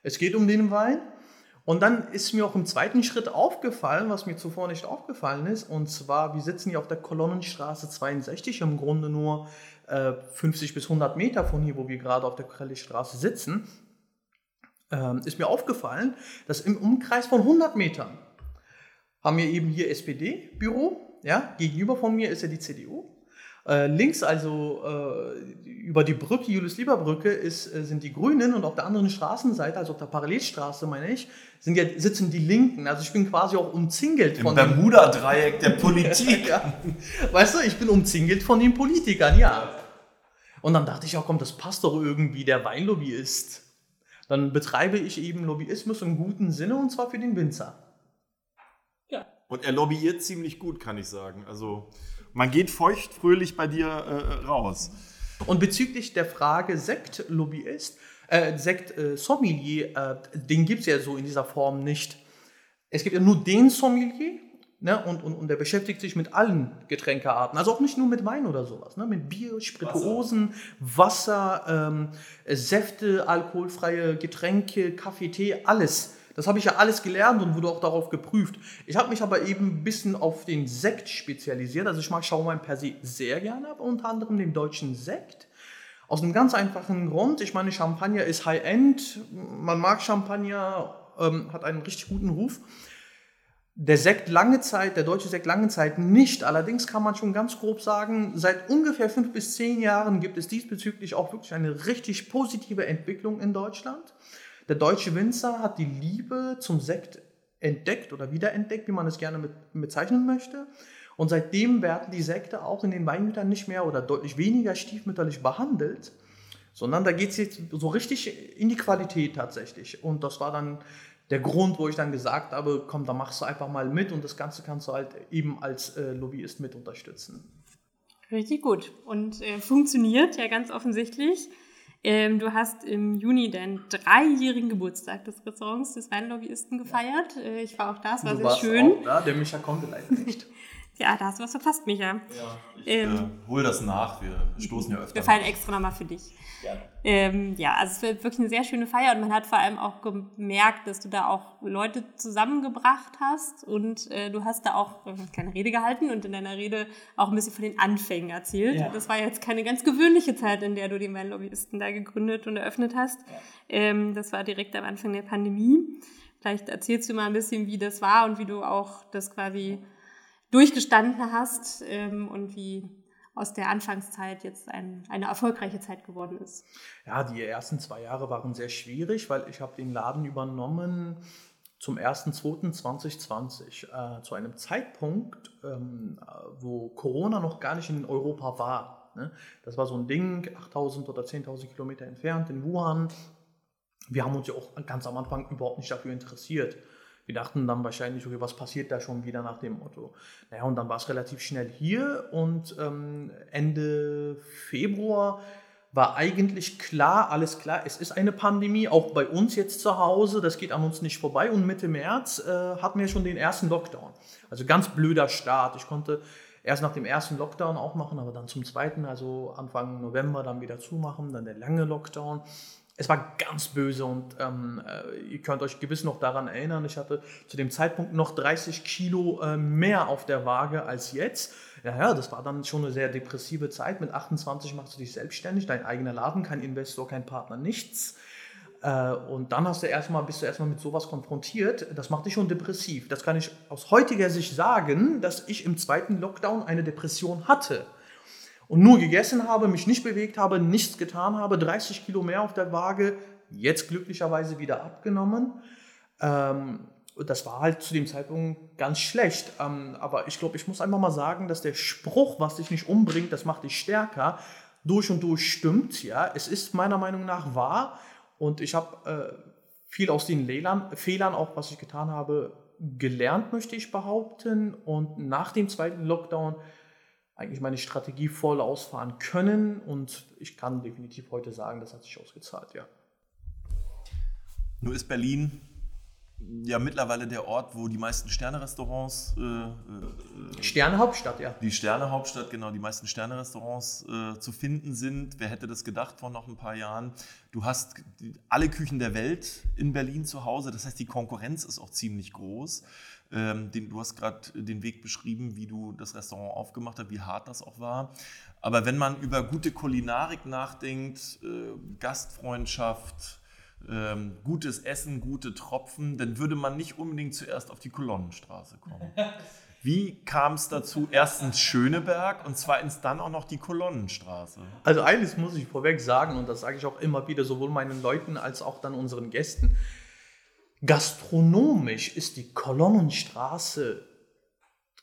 Es 0.03 0.19
geht 0.19 0.35
um 0.35 0.47
den 0.47 0.69
Wein. 0.69 1.01
Und 1.65 1.81
dann 1.81 2.07
ist 2.13 2.33
mir 2.33 2.45
auch 2.45 2.56
im 2.56 2.65
zweiten 2.65 3.03
Schritt 3.03 3.27
aufgefallen, 3.27 4.09
was 4.09 4.25
mir 4.25 4.38
zuvor 4.38 4.69
nicht 4.69 4.85
aufgefallen 4.85 5.47
ist, 5.47 5.69
und 5.69 5.89
zwar, 5.89 6.33
wir 6.33 6.41
sitzen 6.41 6.69
hier 6.69 6.79
auf 6.79 6.88
der 6.88 6.95
Kolonnenstraße 6.95 7.89
62, 7.89 8.62
im 8.62 8.77
Grunde 8.77 9.09
nur 9.09 9.50
äh, 9.88 10.13
50 10.34 10.74
bis 10.74 10.84
100 10.84 11.18
Meter 11.18 11.45
von 11.45 11.63
hier, 11.63 11.75
wo 11.75 11.88
wir 11.88 11.98
gerade 11.98 12.25
auf 12.25 12.36
der 12.36 12.45
Krellistraße 12.45 13.18
sitzen, 13.18 13.68
ähm, 14.92 15.22
ist 15.25 15.39
mir 15.39 15.48
aufgefallen, 15.48 16.16
dass 16.48 16.62
im 16.62 16.78
Umkreis 16.78 17.28
von 17.28 17.42
100 17.42 17.75
Metern 17.75 18.18
haben 19.24 19.38
wir 19.38 19.45
eben 19.45 19.69
hier 19.69 19.89
SPD-Büro, 19.89 21.19
ja, 21.24 21.56
gegenüber 21.57 21.98
von 21.98 22.16
mir 22.16 22.30
ist 22.30 22.42
ja 22.44 22.48
die 22.48 22.60
CDU, 22.60 23.18
äh, 23.68 23.88
links, 23.88 24.24
also 24.24 24.81
äh, 24.86 25.66
über 25.66 26.06
die 26.06 26.13
Brücke, 26.13 26.50
Julius-Lieber-Brücke, 26.50 27.42
äh, 27.42 27.50
sind 27.50 28.01
die 28.01 28.13
Grünen 28.13 28.54
und 28.54 28.63
auf 28.63 28.75
der 28.75 28.86
anderen 28.86 29.10
Straßenseite, 29.10 29.78
also 29.78 29.92
auf 29.92 29.98
der 29.98 30.06
Parallelstraße, 30.06 30.88
meine 30.88 31.12
ich, 31.12 31.28
sind 31.60 31.75
ja, 31.75 31.84
sitzen 31.98 32.31
die 32.31 32.39
Linken. 32.39 32.88
Also 32.88 33.01
ich 33.01 33.12
bin 33.12 33.30
quasi 33.30 33.57
auch 33.57 33.74
umzingelt 33.74 34.38
Im 34.38 34.44
von 34.44 34.56
dem 34.56 34.69
Bermuda-Dreieck 34.69 35.60
der 35.60 35.72
Politik. 35.72 36.48
ja. 36.48 36.75
Weißt 37.34 37.56
du, 37.56 37.60
ich 37.60 37.75
bin 37.75 37.89
umzingelt 37.89 38.42
von 38.42 38.60
den 38.62 38.74
Politikern, 38.74 39.38
ja. 39.38 39.69
Und 40.67 40.73
dann 40.73 40.85
dachte 40.85 41.05
ich 41.05 41.15
auch, 41.15 41.25
komm, 41.25 41.37
das 41.37 41.53
passt 41.53 41.85
doch 41.85 41.93
irgendwie, 41.93 42.43
der 42.43 42.65
Weinlobbyist. 42.65 43.63
Dann 44.27 44.51
betreibe 44.51 44.97
ich 44.97 45.17
eben 45.17 45.45
Lobbyismus 45.45 46.01
im 46.01 46.17
guten 46.17 46.51
Sinne 46.51 46.75
und 46.75 46.89
zwar 46.89 47.09
für 47.09 47.17
den 47.17 47.37
Winzer. 47.37 47.95
Ja. 49.07 49.25
Und 49.47 49.63
er 49.63 49.71
lobbyiert 49.71 50.21
ziemlich 50.21 50.59
gut, 50.59 50.81
kann 50.81 50.97
ich 50.97 51.07
sagen. 51.07 51.45
Also 51.47 51.89
man 52.33 52.51
geht 52.51 52.69
feuchtfröhlich 52.69 53.55
bei 53.55 53.67
dir 53.67 53.87
äh, 53.87 54.45
raus. 54.45 54.91
Und 55.45 55.61
bezüglich 55.61 56.11
der 56.11 56.25
Frage 56.25 56.77
Sekt-Lobbyist, 56.77 57.97
äh, 58.27 58.57
Sekt-Sommelier, 58.57 59.95
äh, 59.95 60.15
den 60.37 60.65
gibt 60.65 60.81
es 60.81 60.87
ja 60.87 60.99
so 60.99 61.15
in 61.15 61.23
dieser 61.23 61.45
Form 61.45 61.85
nicht. 61.85 62.17
Es 62.89 63.03
gibt 63.03 63.13
ja 63.13 63.21
nur 63.21 63.41
den 63.41 63.69
Sommelier 63.69 64.37
ne, 64.79 65.03
und, 65.06 65.24
und, 65.24 65.33
und 65.33 65.47
der 65.47 65.56
beschäftigt 65.56 66.01
sich 66.01 66.15
mit 66.15 66.33
allen 66.33 66.71
Getränkearten. 66.88 67.57
Also 67.57 67.74
auch 67.74 67.79
nicht 67.79 67.97
nur 67.97 68.07
mit 68.07 68.25
Wein 68.25 68.45
oder 68.45 68.65
sowas. 68.65 68.97
Ne, 68.97 69.06
mit 69.06 69.29
Bier, 69.29 69.59
Spirituosen, 69.59 70.53
Wasser, 70.79 71.63
Wasser 71.65 71.88
ähm, 71.88 72.09
Säfte, 72.47 73.27
alkoholfreie 73.27 74.15
Getränke, 74.18 74.95
Kaffee, 74.95 75.29
Tee, 75.29 75.65
alles. 75.65 76.13
Das 76.38 76.45
habe 76.45 76.59
ich 76.59 76.65
ja 76.65 76.75
alles 76.75 77.01
gelernt 77.01 77.41
und 77.41 77.56
wurde 77.56 77.68
auch 77.68 77.79
darauf 77.79 78.12
geprüft. 78.12 78.59
Ich 78.85 78.95
habe 78.95 79.09
mich 79.09 79.24
aber 79.24 79.47
eben 79.47 79.79
ein 79.79 79.83
bisschen 79.83 80.15
auf 80.15 80.45
den 80.45 80.68
Sekt 80.68 81.09
spezialisiert. 81.09 81.88
Also 81.88 82.00
ich 82.00 82.12
mag 82.12 82.24
Schaumwein 82.24 82.62
per 82.62 82.77
se 82.77 82.94
sehr 83.01 83.41
gerne, 83.41 83.69
aber 83.69 83.81
unter 83.81 84.07
anderem 84.07 84.38
den 84.38 84.53
deutschen 84.53 84.94
Sekt. 84.94 85.47
Aus 86.07 86.21
einem 86.21 86.33
ganz 86.33 86.53
einfachen 86.53 87.09
Grund. 87.09 87.41
Ich 87.41 87.56
meine, 87.56 87.71
Champagner 87.71 88.24
ist 88.24 88.45
High-End. 88.45 89.19
Man 89.31 89.79
mag 89.79 90.00
Champagner, 90.00 90.95
ähm, 91.19 91.51
hat 91.51 91.63
einen 91.63 91.81
richtig 91.81 92.07
guten 92.07 92.29
Ruf. 92.29 92.59
Der 93.79 94.00
Sekt 94.00 94.27
lange 94.27 94.59
Zeit, 94.59 94.97
der 94.97 95.03
deutsche 95.03 95.27
Sekt 95.27 95.45
lange 95.45 95.68
Zeit 95.68 96.00
nicht. 96.00 96.44
Allerdings 96.44 96.88
kann 96.88 97.03
man 97.03 97.13
schon 97.13 97.31
ganz 97.31 97.59
grob 97.59 97.79
sagen, 97.79 98.31
seit 98.33 98.71
ungefähr 98.71 99.07
fünf 99.07 99.31
bis 99.33 99.56
zehn 99.56 99.79
Jahren 99.79 100.19
gibt 100.19 100.35
es 100.39 100.47
diesbezüglich 100.47 101.13
auch 101.13 101.31
wirklich 101.31 101.53
eine 101.53 101.85
richtig 101.85 102.31
positive 102.31 102.88
Entwicklung 102.88 103.39
in 103.39 103.53
Deutschland. 103.53 104.15
Der 104.68 104.77
deutsche 104.77 105.13
Winzer 105.13 105.62
hat 105.62 105.77
die 105.77 105.85
Liebe 105.85 106.57
zum 106.59 106.79
Sekt 106.79 107.21
entdeckt 107.59 108.13
oder 108.13 108.31
wiederentdeckt, 108.31 108.88
wie 108.88 108.94
man 108.94 109.06
es 109.06 109.19
gerne 109.19 109.38
mit, 109.38 109.51
bezeichnen 109.74 110.25
möchte. 110.25 110.65
Und 111.15 111.29
seitdem 111.29 111.83
werden 111.83 112.09
die 112.12 112.24
Sekte 112.24 112.65
auch 112.65 112.83
in 112.83 112.89
den 112.89 113.06
Weingütern 113.06 113.47
nicht 113.47 113.68
mehr 113.68 113.85
oder 113.85 114.01
deutlich 114.01 114.39
weniger 114.39 114.74
stiefmütterlich 114.74 115.44
behandelt, 115.44 116.13
sondern 116.74 117.03
da 117.03 117.12
geht 117.12 117.29
es 117.29 117.38
jetzt 117.38 117.62
so 117.71 117.89
richtig 117.89 118.59
in 118.59 118.69
die 118.69 118.75
Qualität 118.75 119.35
tatsächlich. 119.35 120.03
Und 120.03 120.24
das 120.24 120.39
war 120.39 120.51
dann 120.51 120.79
der 121.29 121.39
Grund, 121.39 121.77
wo 121.79 121.89
ich 121.89 121.95
dann 121.95 122.12
gesagt 122.12 122.53
habe, 122.53 122.85
komm, 122.88 123.06
da 123.06 123.13
machst 123.13 123.41
du 123.41 123.45
einfach 123.45 123.68
mal 123.68 123.89
mit 123.89 124.12
und 124.12 124.24
das 124.24 124.38
Ganze 124.38 124.63
kannst 124.63 124.88
du 124.88 124.94
halt 124.94 125.09
eben 125.31 125.62
als 125.62 125.97
äh, 125.97 126.13
Lobbyist 126.13 126.59
mit 126.59 126.75
unterstützen. 126.75 127.65
Richtig 128.31 128.62
gut 128.62 128.91
und 129.06 129.41
äh, 129.41 129.59
funktioniert 129.59 130.38
ja 130.38 130.47
ganz 130.47 130.71
offensichtlich. 130.71 131.50
Ähm, 132.03 132.39
du 132.39 132.53
hast 132.53 132.83
im 132.83 133.15
Juni 133.15 133.50
deinen 133.50 133.83
dreijährigen 133.89 134.69
Geburtstag 134.69 135.25
des 135.25 135.45
Restaurants 135.45 135.94
des 135.94 136.12
Weinlobbyisten 136.12 136.77
gefeiert. 136.77 137.35
Äh, 137.38 137.62
ich 137.62 137.77
war 137.79 137.95
auch 137.95 138.01
da, 138.01 138.15
es 138.15 138.24
war 138.24 138.35
du 138.35 138.44
sehr 138.44 138.56
schön. 138.57 138.91
Auch 138.91 139.03
da, 139.03 139.21
der 139.21 139.35
Micha 139.35 139.57
konnte 139.57 139.88
leider 139.88 140.13
nicht. 140.13 140.45
ja, 140.97 141.15
da 141.15 141.25
hast 141.25 141.39
du 141.39 141.44
was 141.44 141.51
verpasst, 141.51 141.85
Micha. 141.85 142.05
Ja, 142.05 142.21
ich 142.75 142.88
ähm, 142.88 143.15
äh, 143.15 143.49
hol 143.49 143.63
das 143.63 143.81
nach. 143.81 144.21
Wir 144.21 144.35
stoßen 144.57 144.91
ja 144.91 144.97
öfter. 144.97 145.15
Wir 145.15 145.23
fallen 145.23 145.44
extra 145.44 145.71
nochmal 145.71 145.91
für 145.91 146.05
dich. 146.05 146.33
Ähm, 147.03 147.55
ja, 147.57 147.75
also 147.75 147.94
es 147.94 148.01
wird 148.01 148.23
wirklich 148.23 148.39
eine 148.39 148.49
sehr 148.49 148.63
schöne 148.63 148.88
Feier 148.88 149.13
und 149.13 149.21
man 149.21 149.31
hat 149.31 149.45
vor 149.45 149.59
allem 149.59 149.77
auch 149.77 150.01
gemerkt, 150.01 150.88
dass 150.88 150.99
du 150.99 151.07
da 151.07 151.27
auch 151.27 151.61
Leute 151.61 152.03
zusammengebracht 152.15 153.13
hast 153.21 153.63
und 153.63 154.09
äh, 154.11 154.29
du 154.29 154.44
hast 154.44 154.65
da 154.65 154.73
auch 154.73 155.05
eine 155.05 155.27
kleine 155.31 155.53
Rede 155.53 155.71
gehalten 155.71 156.09
und 156.09 156.25
in 156.25 156.31
deiner 156.31 156.57
Rede 156.57 156.88
auch 157.15 157.29
ein 157.29 157.35
bisschen 157.35 157.53
von 157.53 157.63
den 157.63 157.79
Anfängen 157.79 158.31
erzählt. 158.31 158.79
Ja. 158.79 158.89
Das 158.89 159.07
war 159.07 159.19
jetzt 159.19 159.41
keine 159.41 159.63
ganz 159.63 159.83
gewöhnliche 159.83 160.35
Zeit, 160.35 160.63
in 160.63 160.75
der 160.75 160.89
du 160.89 161.00
den 161.00 161.13
Weinlobbyisten 161.13 161.79
da 161.79 161.91
gegründet 161.91 162.47
und 162.47 162.57
eröffnet 162.57 162.95
hast. 162.95 163.19
Ja. 163.19 163.35
Ähm, 163.69 164.13
das 164.13 164.33
war 164.33 164.43
direkt 164.43 164.75
am 164.75 164.83
Anfang 164.83 165.13
der 165.13 165.21
Pandemie. 165.21 166.01
Vielleicht 166.39 166.69
erzählst 166.69 167.09
du 167.09 167.13
mal 167.13 167.27
ein 167.27 167.33
bisschen, 167.33 167.67
wie 167.67 167.77
das 167.77 168.01
war 168.01 168.25
und 168.25 168.39
wie 168.39 168.45
du 168.45 168.63
auch 168.63 169.05
das 169.11 169.33
quasi 169.33 169.79
durchgestanden 170.51 171.31
hast 171.31 171.83
ähm, 171.85 172.27
und 172.27 172.55
wie 172.55 172.89
aus 173.35 173.53
der 173.53 173.69
Anfangszeit 173.69 174.44
jetzt 174.44 174.69
ein, 174.69 175.03
eine 175.09 175.25
erfolgreiche 175.25 175.79
Zeit 175.79 176.05
geworden 176.05 176.39
ist? 176.39 176.65
Ja, 177.05 177.23
die 177.23 177.44
ersten 177.44 177.79
zwei 177.79 178.01
Jahre 178.01 178.29
waren 178.29 178.53
sehr 178.53 178.69
schwierig, 178.69 179.29
weil 179.29 179.47
ich 179.49 179.61
habe 179.61 179.75
den 179.75 179.94
Laden 179.94 180.25
übernommen 180.25 181.17
zum 181.79 181.97
1.2.2020, 181.97 184.19
äh, 184.19 184.21
zu 184.23 184.33
einem 184.33 184.57
Zeitpunkt, 184.57 185.51
ähm, 185.63 186.19
wo 186.59 186.89
Corona 186.89 187.39
noch 187.39 187.59
gar 187.59 187.75
nicht 187.75 187.91
in 187.91 188.05
Europa 188.05 188.57
war. 188.57 189.11
Ne? 189.15 189.31
Das 189.63 189.77
war 189.77 189.85
so 189.85 189.95
ein 189.95 190.07
Ding, 190.07 190.47
8.000 190.47 191.07
oder 191.07 191.21
10.000 191.21 191.67
Kilometer 191.67 192.05
entfernt 192.05 192.50
in 192.50 192.63
Wuhan. 192.63 193.09
Wir 194.09 194.23
haben 194.23 194.35
uns 194.35 194.47
ja 194.47 194.55
auch 194.55 194.73
ganz 194.85 195.05
am 195.05 195.17
Anfang 195.17 195.47
überhaupt 195.50 195.77
nicht 195.77 195.91
dafür 195.91 196.11
interessiert. 196.11 196.77
Wir 197.27 197.36
dachten 197.36 197.67
dann 197.67 197.84
wahrscheinlich, 197.84 198.25
okay, 198.25 198.39
was 198.39 198.55
passiert 198.55 198.89
da 198.89 199.00
schon 199.00 199.25
wieder 199.25 199.43
nach 199.43 199.60
dem 199.60 199.79
Motto? 199.79 200.13
Naja, 200.50 200.63
und 200.63 200.77
dann 200.77 200.88
war 200.88 200.96
es 200.96 201.10
relativ 201.10 201.41
schnell 201.41 201.69
hier 201.69 202.29
und 202.31 202.75
ähm, 202.79 203.31
Ende 203.51 204.38
Februar 204.69 205.41
war 205.91 206.15
eigentlich 206.15 206.79
klar, 206.79 207.29
alles 207.29 207.60
klar, 207.60 207.81
es 207.86 207.98
ist 207.98 208.12
eine 208.12 208.31
Pandemie, 208.31 208.88
auch 208.88 209.13
bei 209.13 209.25
uns 209.27 209.55
jetzt 209.55 209.81
zu 209.81 209.98
Hause, 209.98 210.41
das 210.41 210.57
geht 210.57 210.72
an 210.72 210.84
uns 210.84 211.01
nicht 211.01 211.17
vorbei. 211.17 211.51
Und 211.51 211.65
Mitte 211.65 211.88
März 211.88 212.39
äh, 212.39 212.77
hatten 212.77 213.00
wir 213.00 213.07
schon 213.07 213.24
den 213.24 213.36
ersten 213.36 213.67
Lockdown. 213.67 214.12
Also 214.50 214.65
ganz 214.65 214.89
blöder 214.89 215.27
Start. 215.27 215.75
Ich 215.75 215.88
konnte 215.88 216.22
erst 216.63 216.81
nach 216.81 216.93
dem 216.93 217.03
ersten 217.03 217.38
Lockdown 217.38 217.77
auch 217.77 217.96
machen, 217.96 218.19
aber 218.19 218.31
dann 218.31 218.48
zum 218.48 218.63
zweiten, 218.63 219.05
also 219.05 219.53
Anfang 219.57 220.01
November, 220.01 220.43
dann 220.43 220.62
wieder 220.62 220.79
zumachen, 220.79 221.34
dann 221.34 221.46
der 221.46 221.55
lange 221.55 221.84
Lockdown 221.84 222.41
es 223.00 223.08
war 223.08 223.36
ganz 223.38 223.68
böse 223.68 224.06
und 224.06 224.36
ähm, 224.39 224.82
äh, 224.86 225.20
ihr 225.20 225.42
könnt 225.42 225.62
euch 225.62 225.80
gewiss 225.80 226.04
noch 226.04 226.20
daran 226.20 226.48
erinnern, 226.48 226.84
ich 226.84 226.98
hatte 226.98 227.22
zu 227.48 227.56
dem 227.56 227.70
Zeitpunkt 227.70 228.13
noch 228.13 228.34
30 228.34 228.84
Kilo 228.84 229.39
äh, 229.42 229.56
mehr 229.56 230.08
auf 230.08 230.25
der 230.25 230.46
Waage 230.46 230.84
als 230.84 231.12
jetzt. 231.12 231.54
Ja, 231.84 231.96
ja, 231.96 232.13
das 232.16 232.32
war 232.32 232.44
dann 232.44 232.63
schon 232.63 232.84
eine 232.84 232.92
sehr 232.92 233.10
depressive 233.10 233.70
Zeit. 233.70 234.01
Mit 234.01 234.12
28 234.12 234.74
machst 234.74 234.96
du 234.96 234.98
dich 234.98 235.13
selbstständig, 235.13 235.68
dein 235.68 235.86
eigener 235.86 236.12
Laden, 236.12 236.42
kein 236.42 236.60
Investor, 236.60 237.08
kein 237.08 237.24
Partner, 237.24 237.56
nichts. 237.56 238.16
Äh, 238.82 239.12
und 239.12 239.51
dann 239.51 239.68
hast 239.68 239.84
du 239.84 239.88
erstmal, 239.88 240.24
bist 240.24 240.42
du 240.42 240.48
erstmal 240.48 240.70
mit 240.70 240.80
sowas 240.80 241.08
konfrontiert. 241.08 241.86
Das 241.96 242.10
macht 242.10 242.25
dich 242.25 242.34
schon 242.34 242.48
depressiv. 242.48 243.10
Das 243.10 243.22
kann 243.22 243.36
ich 243.36 243.51
aus 243.70 243.92
heutiger 243.92 244.32
Sicht 244.32 244.56
sagen, 244.56 245.22
dass 245.22 245.48
ich 245.48 245.66
im 245.66 245.77
zweiten 245.77 246.20
Lockdown 246.20 246.63
eine 246.63 246.84
Depression 246.84 247.48
hatte 247.48 247.86
und 248.67 248.81
nur 248.81 249.00
gegessen 249.00 249.47
habe, 249.47 249.67
mich 249.67 249.88
nicht 249.88 250.03
bewegt 250.03 250.38
habe, 250.38 250.59
nichts 250.59 250.97
getan 250.97 251.38
habe, 251.38 251.57
30 251.57 252.05
Kilo 252.05 252.21
mehr 252.21 252.41
auf 252.41 252.53
der 252.53 252.71
Waage, 252.71 253.17
jetzt 253.50 253.88
glücklicherweise 253.88 254.59
wieder 254.59 254.83
abgenommen. 254.83 255.53
Ähm, 256.19 256.79
das 257.25 257.45
war 257.45 257.62
halt 257.62 257.81
zu 257.81 257.93
dem 257.93 258.05
Zeitpunkt 258.05 258.77
ganz 258.77 259.00
schlecht. 259.00 259.51
Ähm, 259.59 259.95
aber 260.00 260.27
ich 260.27 260.39
glaube, 260.39 260.57
ich 260.57 260.67
muss 260.67 260.81
einfach 260.81 261.00
mal 261.00 261.12
sagen, 261.12 261.47
dass 261.47 261.62
der 261.62 261.74
Spruch, 261.74 262.39
was 262.39 262.57
dich 262.57 262.69
nicht 262.69 262.88
umbringt, 262.88 263.31
das 263.31 263.45
macht 263.45 263.63
dich 263.63 263.79
stärker, 263.79 264.39
durch 264.83 265.09
und 265.09 265.21
durch 265.21 265.51
stimmt. 265.51 266.03
Ja, 266.03 266.31
es 266.33 266.47
ist 266.47 266.74
meiner 266.74 266.97
Meinung 266.97 267.25
nach 267.25 267.55
wahr. 267.55 268.00
Und 268.38 268.62
ich 268.62 268.75
habe 268.75 269.09
äh, 269.09 269.57
viel 269.88 270.09
aus 270.09 270.27
den 270.27 270.45
Lehlern, 270.45 270.95
Fehlern, 270.95 271.33
auch 271.33 271.55
was 271.55 271.71
ich 271.71 271.79
getan 271.79 272.12
habe, 272.12 272.53
gelernt, 272.79 273.51
möchte 273.51 273.75
ich 273.75 273.91
behaupten. 273.91 274.75
Und 274.75 275.17
nach 275.17 275.51
dem 275.51 275.69
zweiten 275.69 276.05
Lockdown 276.05 276.55
eigentlich 277.38 277.62
meine 277.62 277.77
Strategie 277.77 278.27
voll 278.27 278.60
ausfahren 278.60 279.20
können 279.20 279.79
und 279.82 280.25
ich 280.39 280.58
kann 280.58 280.82
definitiv 280.82 281.32
heute 281.32 281.53
sagen, 281.53 281.79
das 281.79 281.94
hat 281.94 282.03
sich 282.03 282.20
ausgezahlt, 282.20 282.74
ja. 282.74 282.86
Nur 284.82 284.94
ist 284.94 285.08
Berlin 285.08 285.62
ja 286.63 286.77
mittlerweile 286.77 287.27
der 287.27 287.48
Ort, 287.48 287.75
wo 287.75 287.88
die 287.88 287.98
meisten 287.98 288.29
Sterne-Restaurants. 288.29 289.36
Äh, 289.38 289.41
äh, 289.41 290.63
Sterne-Hauptstadt, 290.63 291.39
ja. 291.39 291.56
Die 291.62 291.72
Sterne-Hauptstadt, 291.72 292.50
genau, 292.51 292.72
die 292.72 292.79
meisten 292.79 293.08
Sterne-Restaurants 293.08 294.06
äh, 294.08 294.39
zu 294.39 294.51
finden 294.51 294.94
sind. 294.94 295.39
Wer 295.39 295.50
hätte 295.50 295.67
das 295.67 295.84
gedacht 295.84 296.20
vor 296.20 296.29
noch 296.29 296.48
ein 296.48 296.56
paar 296.56 296.75
Jahren? 296.75 297.12
Du 297.51 297.65
hast 297.65 297.96
alle 298.50 298.70
Küchen 298.70 299.00
der 299.00 299.13
Welt 299.13 299.63
in 299.75 299.94
Berlin 299.94 300.25
zu 300.25 300.46
Hause. 300.46 300.72
Das 300.72 300.86
heißt, 300.86 301.00
die 301.00 301.06
Konkurrenz 301.06 301.63
ist 301.63 301.79
auch 301.79 301.89
ziemlich 301.89 302.34
groß. 302.34 302.84
Ähm, 303.31 303.72
den, 303.72 303.89
du 303.89 304.00
hast 304.00 304.15
gerade 304.15 304.51
den 304.53 304.84
Weg 304.84 305.01
beschrieben, 305.01 305.55
wie 305.57 305.67
du 305.67 305.91
das 305.91 306.15
Restaurant 306.15 306.55
aufgemacht 306.55 306.98
hast, 306.98 307.10
wie 307.10 307.19
hart 307.19 307.48
das 307.48 307.62
auch 307.62 307.79
war. 307.79 308.13
Aber 308.62 308.86
wenn 308.86 308.98
man 308.98 309.19
über 309.19 309.43
gute 309.43 309.72
Kulinarik 309.72 310.46
nachdenkt, 310.46 311.39
äh, 311.43 311.74
Gastfreundschaft, 312.00 313.39
ähm, 313.89 314.38
gutes 314.43 314.79
Essen, 314.79 315.22
gute 315.22 315.53
Tropfen, 315.53 316.17
dann 316.17 316.38
würde 316.38 316.55
man 316.55 316.77
nicht 316.77 316.98
unbedingt 316.98 317.36
zuerst 317.36 317.69
auf 317.69 317.79
die 317.79 317.89
Kolonnenstraße 317.89 318.77
kommen. 318.77 319.12
Wie 319.84 320.15
kam 320.25 320.53
es 320.53 320.69
dazu? 320.69 321.07
Erstens 321.12 321.60
Schöneberg 321.60 322.46
und 322.46 322.57
zweitens 322.57 323.00
dann 323.00 323.19
auch 323.19 323.29
noch 323.29 323.46
die 323.46 323.57
Kolonnenstraße. 323.57 324.60
Also 324.84 325.01
eines 325.01 325.38
muss 325.38 325.55
ich 325.55 325.67
vorweg 325.67 326.01
sagen 326.01 326.38
und 326.38 326.50
das 326.50 326.62
sage 326.62 326.77
ich 326.77 326.86
auch 326.86 327.00
immer 327.00 327.27
wieder 327.27 327.46
sowohl 327.46 327.69
meinen 327.69 328.01
Leuten 328.01 328.38
als 328.38 328.62
auch 328.62 328.81
dann 328.81 328.93
unseren 328.93 329.29
Gästen. 329.29 329.77
Gastronomisch 330.86 332.15
ist 332.15 332.38
die 332.38 332.53
Kolonnenstraße 332.53 334.07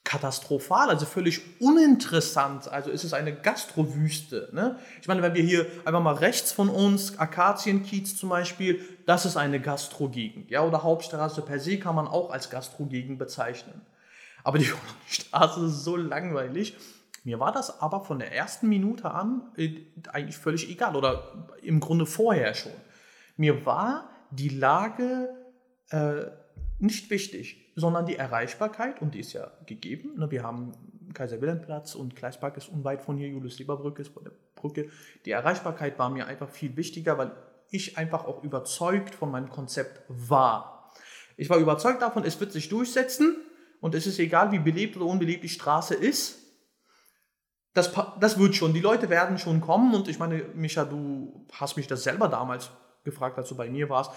katastrophal, 0.04 0.90
also 0.90 1.06
völlig 1.06 1.40
uninteressant. 1.60 2.68
Also 2.68 2.90
ist 2.90 3.04
es 3.04 3.14
eine 3.14 3.34
Gastrowüste. 3.34 4.50
Ne? 4.52 4.78
Ich 5.00 5.08
meine, 5.08 5.22
wenn 5.22 5.34
wir 5.34 5.42
hier 5.42 5.66
einfach 5.84 6.02
mal 6.02 6.14
rechts 6.14 6.52
von 6.52 6.68
uns, 6.68 7.18
Akazienkiez 7.18 8.16
zum 8.16 8.28
Beispiel, 8.28 8.80
das 9.06 9.24
ist 9.24 9.36
eine 9.36 9.60
Gastrogegend. 9.60 10.50
Ja? 10.50 10.62
Oder 10.62 10.82
Hauptstraße 10.82 11.42
per 11.42 11.58
se 11.58 11.78
kann 11.78 11.94
man 11.94 12.06
auch 12.06 12.30
als 12.30 12.50
Gastrogegend 12.50 13.18
bezeichnen. 13.18 13.80
Aber 14.44 14.58
die 14.58 14.70
Straße 15.08 15.64
ist 15.64 15.84
so 15.84 15.96
langweilig. 15.96 16.76
Mir 17.24 17.40
war 17.40 17.52
das 17.52 17.80
aber 17.80 18.04
von 18.04 18.18
der 18.18 18.32
ersten 18.32 18.68
Minute 18.68 19.10
an 19.10 19.50
äh, 19.56 19.80
eigentlich 20.12 20.36
völlig 20.36 20.68
egal 20.68 20.94
oder 20.94 21.48
im 21.62 21.80
Grunde 21.80 22.04
vorher 22.04 22.52
schon. 22.52 22.72
Mir 23.38 23.64
war 23.64 24.10
die 24.30 24.50
Lage 24.50 25.30
äh, 25.90 26.26
nicht 26.78 27.10
wichtig, 27.10 27.72
sondern 27.76 28.06
die 28.06 28.16
Erreichbarkeit, 28.16 29.00
und 29.00 29.14
die 29.14 29.20
ist 29.20 29.32
ja 29.32 29.50
gegeben. 29.66 30.18
Ne, 30.18 30.30
wir 30.30 30.42
haben 30.42 30.72
Kaiser 31.12 31.40
Wilhelm 31.40 31.62
Platz 31.62 31.94
und 31.94 32.16
Gleispark 32.16 32.56
ist 32.56 32.68
unweit 32.68 33.02
von 33.02 33.16
hier, 33.16 33.28
Julius 33.28 33.58
Lieberbrücke 33.58 34.02
ist 34.02 34.12
vor 34.12 34.22
der 34.22 34.32
Brücke. 34.54 34.88
Die 35.24 35.30
Erreichbarkeit 35.30 35.98
war 35.98 36.10
mir 36.10 36.26
einfach 36.26 36.48
viel 36.48 36.76
wichtiger, 36.76 37.18
weil 37.18 37.32
ich 37.70 37.98
einfach 37.98 38.24
auch 38.24 38.42
überzeugt 38.42 39.14
von 39.14 39.30
meinem 39.30 39.48
Konzept 39.48 40.02
war. 40.08 40.92
Ich 41.36 41.50
war 41.50 41.58
überzeugt 41.58 42.02
davon, 42.02 42.24
es 42.24 42.38
wird 42.38 42.52
sich 42.52 42.68
durchsetzen 42.68 43.36
und 43.80 43.94
es 43.94 44.06
ist 44.06 44.18
egal, 44.18 44.52
wie 44.52 44.58
belebt 44.58 44.96
oder 44.96 45.06
unbelebt 45.06 45.42
die 45.44 45.48
Straße 45.48 45.94
ist. 45.94 46.40
Das, 47.72 47.92
das 48.20 48.38
wird 48.38 48.54
schon, 48.54 48.72
die 48.72 48.80
Leute 48.80 49.10
werden 49.10 49.38
schon 49.38 49.60
kommen 49.60 49.94
und 49.94 50.06
ich 50.06 50.20
meine, 50.20 50.44
Micha, 50.54 50.84
du 50.84 51.46
hast 51.52 51.76
mich 51.76 51.88
das 51.88 52.04
selber 52.04 52.28
damals 52.28 52.70
gefragt, 53.02 53.36
als 53.36 53.48
du 53.48 53.56
bei 53.56 53.68
mir 53.68 53.88
warst 53.88 54.12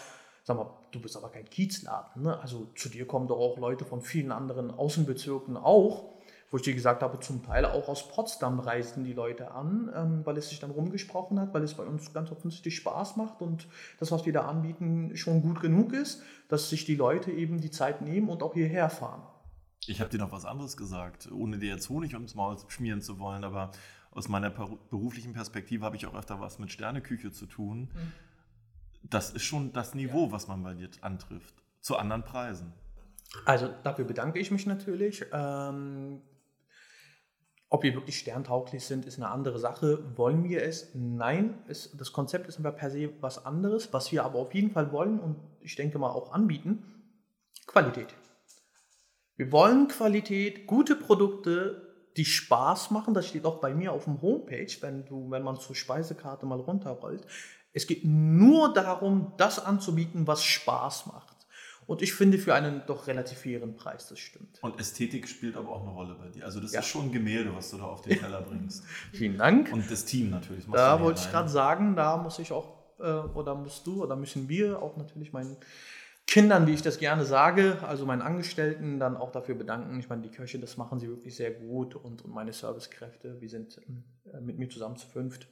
sag 0.48 0.56
mal, 0.56 0.70
du 0.92 1.02
bist 1.02 1.18
aber 1.18 1.28
kein 1.28 1.44
Kiezladen. 1.50 2.24
Ne? 2.24 2.40
Also 2.40 2.70
zu 2.74 2.88
dir 2.88 3.06
kommen 3.06 3.28
doch 3.28 3.38
auch 3.38 3.58
Leute 3.58 3.84
von 3.84 4.02
vielen 4.02 4.32
anderen 4.32 4.72
Außenbezirken 4.72 5.58
auch, 5.58 6.06
wo 6.50 6.56
ich 6.56 6.64
dir 6.64 6.74
gesagt 6.74 7.04
habe, 7.04 7.20
zum 7.20 7.44
Teil 7.44 7.66
auch 7.66 7.90
aus 7.90 8.08
Potsdam 8.08 8.62
reisten 8.62 9.04
die 9.04 9.12
Leute 9.12 9.52
an, 9.52 9.92
ähm, 9.94 10.26
weil 10.26 10.38
es 10.38 10.48
sich 10.48 10.62
dann 10.62 10.72
rumgesprochen 10.72 11.38
hat, 11.38 11.54
weil 11.54 11.64
es 11.64 11.74
bei 11.74 11.84
uns 11.84 12.14
ganz 12.14 12.32
offensichtlich 12.32 12.78
Spaß 12.78 13.18
macht 13.18 13.42
und 13.42 13.68
das, 14.00 14.14
was 14.14 14.26
wir 14.26 14.32
da 14.32 14.48
anbieten, 14.48 15.18
schon 15.18 15.42
gut 15.42 15.60
genug 15.60 15.92
ist, 15.92 16.24
dass 16.48 16.70
sich 16.70 16.86
die 16.86 16.96
Leute 16.96 17.30
eben 17.30 17.60
die 17.60 17.72
Zeit 17.72 18.02
nehmen 18.02 18.30
und 18.30 18.42
auch 18.42 18.54
hierher 18.54 18.90
fahren. 18.90 19.24
Ich 19.86 20.00
habe 20.00 20.10
dir 20.10 20.20
noch 20.20 20.32
was 20.32 20.46
anderes 20.46 20.78
gesagt, 20.78 21.30
ohne 21.30 21.58
dir 21.58 21.72
jetzt 21.72 21.90
Honig 21.90 22.14
ums 22.14 22.36
Maul 22.36 22.56
schmieren 22.70 23.02
zu 23.02 23.20
wollen, 23.20 23.44
aber 23.44 23.72
aus 24.12 24.30
meiner 24.30 24.50
beruflichen 24.50 25.34
Perspektive 25.34 25.84
habe 25.84 25.98
ich 25.98 26.06
auch 26.06 26.16
öfter 26.16 26.40
was 26.40 26.58
mit 26.58 26.72
Sterneküche 26.72 27.34
zu 27.34 27.48
tun. 27.48 27.90
Mhm 27.94 28.27
das 29.10 29.32
ist 29.32 29.44
schon 29.44 29.74
das 29.74 29.96
Niveau, 29.96 30.32
was 30.32 30.48
man 30.48 30.64
bei 30.64 30.74
dir 30.74 30.90
antrifft, 31.02 31.54
zu 31.82 31.98
anderen 31.98 32.24
Preisen. 32.24 32.74
Also 33.46 33.70
dafür 33.84 34.06
bedanke 34.06 34.40
ich 34.40 34.52
mich 34.52 34.66
natürlich. 34.66 35.26
Ähm, 35.32 36.22
ob 37.70 37.84
wir 37.84 37.94
wirklich 37.94 38.20
sterntauglich 38.20 38.86
sind, 38.86 39.06
ist 39.06 39.18
eine 39.18 39.30
andere 39.30 39.60
Sache. 39.60 40.18
Wollen 40.18 40.46
wir 40.46 40.64
es? 40.64 40.92
Nein. 40.94 41.58
Es, 41.68 41.96
das 41.98 42.14
Konzept 42.14 42.48
ist 42.48 42.60
aber 42.60 42.72
per 42.72 42.90
se 42.90 43.10
was 43.20 43.46
anderes. 43.46 43.92
Was 43.92 44.12
wir 44.12 44.24
aber 44.24 44.40
auf 44.40 44.54
jeden 44.54 44.72
Fall 44.72 44.92
wollen 44.92 45.20
und 45.20 45.38
ich 45.60 45.76
denke 45.76 46.00
mal 46.00 46.12
auch 46.12 46.32
anbieten, 46.32 46.84
Qualität. 47.66 48.16
Wir 49.36 49.52
wollen 49.52 49.90
Qualität, 49.90 50.66
gute 50.66 50.96
Produkte, 50.96 51.88
die 52.16 52.26
Spaß 52.26 52.92
machen. 52.92 53.14
Das 53.14 53.28
steht 53.28 53.46
auch 53.46 53.60
bei 53.60 53.74
mir 53.74 53.92
auf 53.92 54.06
dem 54.06 54.22
Homepage, 54.22 54.74
wenn, 54.82 55.06
du, 55.06 55.30
wenn 55.30 55.44
man 55.44 55.60
zur 55.60 55.76
Speisekarte 55.76 56.46
mal 56.46 56.60
runterrollt. 56.60 57.28
Es 57.78 57.86
geht 57.86 58.04
nur 58.04 58.74
darum, 58.74 59.34
das 59.38 59.64
anzubieten, 59.64 60.26
was 60.26 60.44
Spaß 60.44 61.06
macht. 61.06 61.38
Und 61.86 62.02
ich 62.02 62.14
finde 62.14 62.40
für 62.40 62.56
einen 62.56 62.82
doch 62.88 63.06
relativ 63.06 63.38
fairen 63.38 63.76
Preis, 63.76 64.08
das 64.10 64.18
stimmt. 64.18 64.62
Und 64.62 64.80
Ästhetik 64.80 65.30
spielt 65.30 65.56
aber 65.56 65.70
auch 65.70 65.84
eine 65.84 65.92
Rolle 65.92 66.16
bei 66.16 66.28
dir. 66.30 66.44
Also 66.44 66.60
das 66.60 66.74
ja. 66.74 66.80
ist 66.80 66.88
schon 66.88 67.06
ein 67.06 67.12
Gemälde, 67.12 67.56
was 67.56 67.70
du 67.70 67.78
da 67.78 67.84
auf 67.84 68.02
den 68.02 68.20
Teller 68.20 68.42
bringst. 68.42 68.84
Vielen 69.14 69.38
Dank. 69.38 69.72
Und 69.72 69.90
das 69.92 70.06
Team 70.06 70.32
natürlich. 70.32 70.66
Das 70.66 70.74
da 70.74 71.00
wollte 71.02 71.22
ich 71.22 71.30
gerade 71.30 71.50
sagen, 71.50 71.96
da 71.96 72.18
muss 72.18 72.40
ich 72.40 72.52
auch, 72.52 72.68
äh, 73.00 73.04
oder 73.04 73.54
musst 73.54 73.86
du, 73.86 74.04
oder 74.04 74.16
müssen 74.16 74.50
wir 74.50 74.82
auch 74.82 74.98
natürlich 74.98 75.32
meinen 75.32 75.56
Kindern, 76.26 76.66
wie 76.66 76.74
ich 76.74 76.82
das 76.82 76.98
gerne 76.98 77.26
sage, 77.26 77.78
also 77.84 78.08
meinen 78.08 78.24
Angestellten, 78.24 79.00
dann 79.00 79.16
auch 79.16 79.32
dafür 79.32 79.54
bedanken. 79.54 80.00
Ich 80.00 80.10
meine, 80.10 80.24
die 80.24 80.32
Köche, 80.32 80.58
das 80.58 80.78
machen 80.78 81.00
sie 81.00 81.08
wirklich 81.08 81.36
sehr 81.36 81.52
gut 81.52 81.94
und, 81.94 82.26
und 82.26 82.34
meine 82.34 82.54
Servicekräfte, 82.54 83.40
wir 83.40 83.50
sind 83.50 83.80
äh, 84.34 84.42
mit 84.42 84.58
mir 84.58 84.68
zusammen 84.68 84.98
zu 84.98 85.08
fünft. 85.08 85.48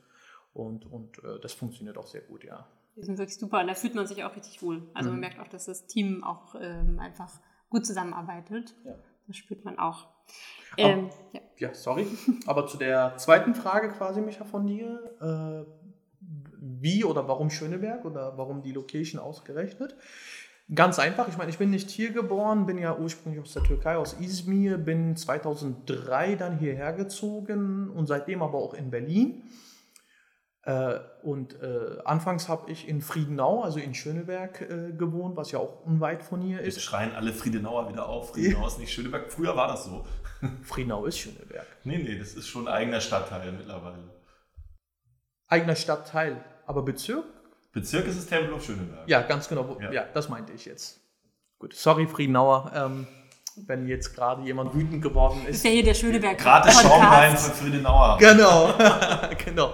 Und, 0.55 0.89
und 0.91 1.24
äh, 1.24 1.39
das 1.41 1.53
funktioniert 1.53 1.97
auch 1.97 2.07
sehr 2.07 2.21
gut, 2.21 2.43
ja. 2.45 2.65
Die 2.95 3.03
sind 3.03 3.17
wirklich 3.17 3.38
super 3.38 3.59
und 3.59 3.67
da 3.67 3.75
fühlt 3.75 3.93
man 3.93 4.07
sich 4.07 4.24
auch 4.24 4.35
richtig 4.35 4.62
wohl. 4.62 4.81
Also 4.93 5.09
mhm. 5.09 5.15
man 5.15 5.19
merkt 5.19 5.39
auch, 5.39 5.50
dass 5.50 5.65
das 5.65 5.85
Team 5.85 6.24
auch 6.24 6.55
ähm, 6.59 6.97
einfach 7.00 7.29
gut 7.69 7.85
zusammenarbeitet. 7.85 8.74
Ja. 8.85 8.95
Das 9.27 9.35
spürt 9.35 9.65
man 9.65 9.77
auch. 9.77 10.07
Ähm, 10.77 11.09
Aber, 11.09 11.13
ja. 11.33 11.41
ja. 11.57 11.74
sorry. 11.74 12.07
Aber 12.47 12.67
zu 12.67 12.77
der 12.77 13.17
zweiten 13.17 13.53
Frage 13.53 13.89
quasi, 13.89 14.21
Micha, 14.21 14.45
von 14.45 14.65
dir. 14.65 15.65
Äh, 15.67 15.69
wie 16.57 17.03
oder 17.03 17.27
warum 17.27 17.50
Schöneberg 17.50 18.05
oder 18.05 18.38
warum 18.38 18.62
die 18.62 18.71
Location 18.71 19.19
ausgerechnet? 19.19 19.95
Ganz 20.74 20.97
einfach, 20.97 21.27
ich 21.27 21.38
meine, 21.38 21.51
ich 21.51 21.59
bin 21.59 21.69
nicht 21.69 21.91
hier 21.91 22.12
geboren, 22.12 22.65
bin 22.65 22.79
ja 22.79 22.97
ursprünglich 22.97 23.43
aus 23.43 23.53
der 23.53 23.63
Türkei, 23.63 23.97
aus 23.97 24.13
Izmir, 24.19 24.79
bin 24.79 25.15
2003 25.15 26.35
dann 26.35 26.57
hierher 26.57 26.91
gezogen 26.93 27.89
und 27.89 28.07
seitdem 28.07 28.41
aber 28.41 28.57
auch 28.57 28.74
in 28.74 28.89
Berlin. 28.89 29.43
Äh, 30.65 31.00
und 31.22 31.62
äh, 31.62 32.00
anfangs 32.05 32.50
habe 32.50 32.72
ich 32.72 32.88
in 32.88 33.01
Friedenau, 33.01 33.62
also 33.62 33.77
in 33.77 33.93
Schöneberg, 33.93 34.62
äh, 34.62 34.93
gewohnt, 34.93 35.38
was 35.38 35.51
ja 35.51 35.60
auch 35.60 35.86
unweit 35.86 36.24
von 36.24 36.41
hier 36.41 36.62
ist. 36.62 36.77
Jetzt 36.77 36.84
schreien 36.86 37.13
alle 37.13 37.34
Friedenauer 37.34 37.88
wieder 37.89 38.10
auf. 38.10 38.31
Friedenau 38.31 38.65
ist 38.65 38.79
nicht 38.79 38.91
Schöneberg. 38.91 39.31
Früher 39.31 39.55
war 39.55 39.67
das 39.67 39.86
so. 39.86 40.05
Friedenau 40.63 41.05
ist 41.05 41.19
Schöneberg. 41.19 41.67
Nee, 41.84 42.00
nee, 42.00 42.17
das 42.17 42.34
ist 42.34 42.48
schon 42.48 42.67
ein 42.67 42.74
eigener 42.74 43.00
Stadtteil 43.00 43.51
mittlerweile. 43.51 44.10
Eigener 45.48 45.75
Stadtteil, 45.75 46.43
aber 46.65 46.81
Bezirk? 46.81 47.25
Bezirk 47.72 48.07
ist 48.07 48.17
es 48.17 48.25
Tempelhof 48.25 48.65
Schöneberg. 48.65 49.07
Ja, 49.07 49.22
ganz 49.22 49.48
genau. 49.48 49.77
Ja. 49.79 49.91
ja. 49.91 50.05
das 50.15 50.29
meinte 50.29 50.51
ich 50.53 50.65
jetzt. 50.65 51.00
Gut, 51.60 51.75
sorry 51.75 52.07
Friedenauer. 52.07 52.72
Ähm, 52.74 53.07
wenn 53.67 53.88
jetzt 53.88 54.13
gerade 54.15 54.41
jemand 54.43 54.74
wütend 54.74 55.01
geworden 55.01 55.45
ist. 55.45 55.57
Ist 55.57 55.65
ja 55.65 55.72
hier 55.72 55.84
der 55.84 55.93
Schöneberg. 55.93 56.38
Gerade 56.38 56.72
Schaumwein 56.72 57.38
von 57.38 57.53
Friedenauer. 57.53 58.17
Genau, 58.17 58.74
genau. 59.45 59.74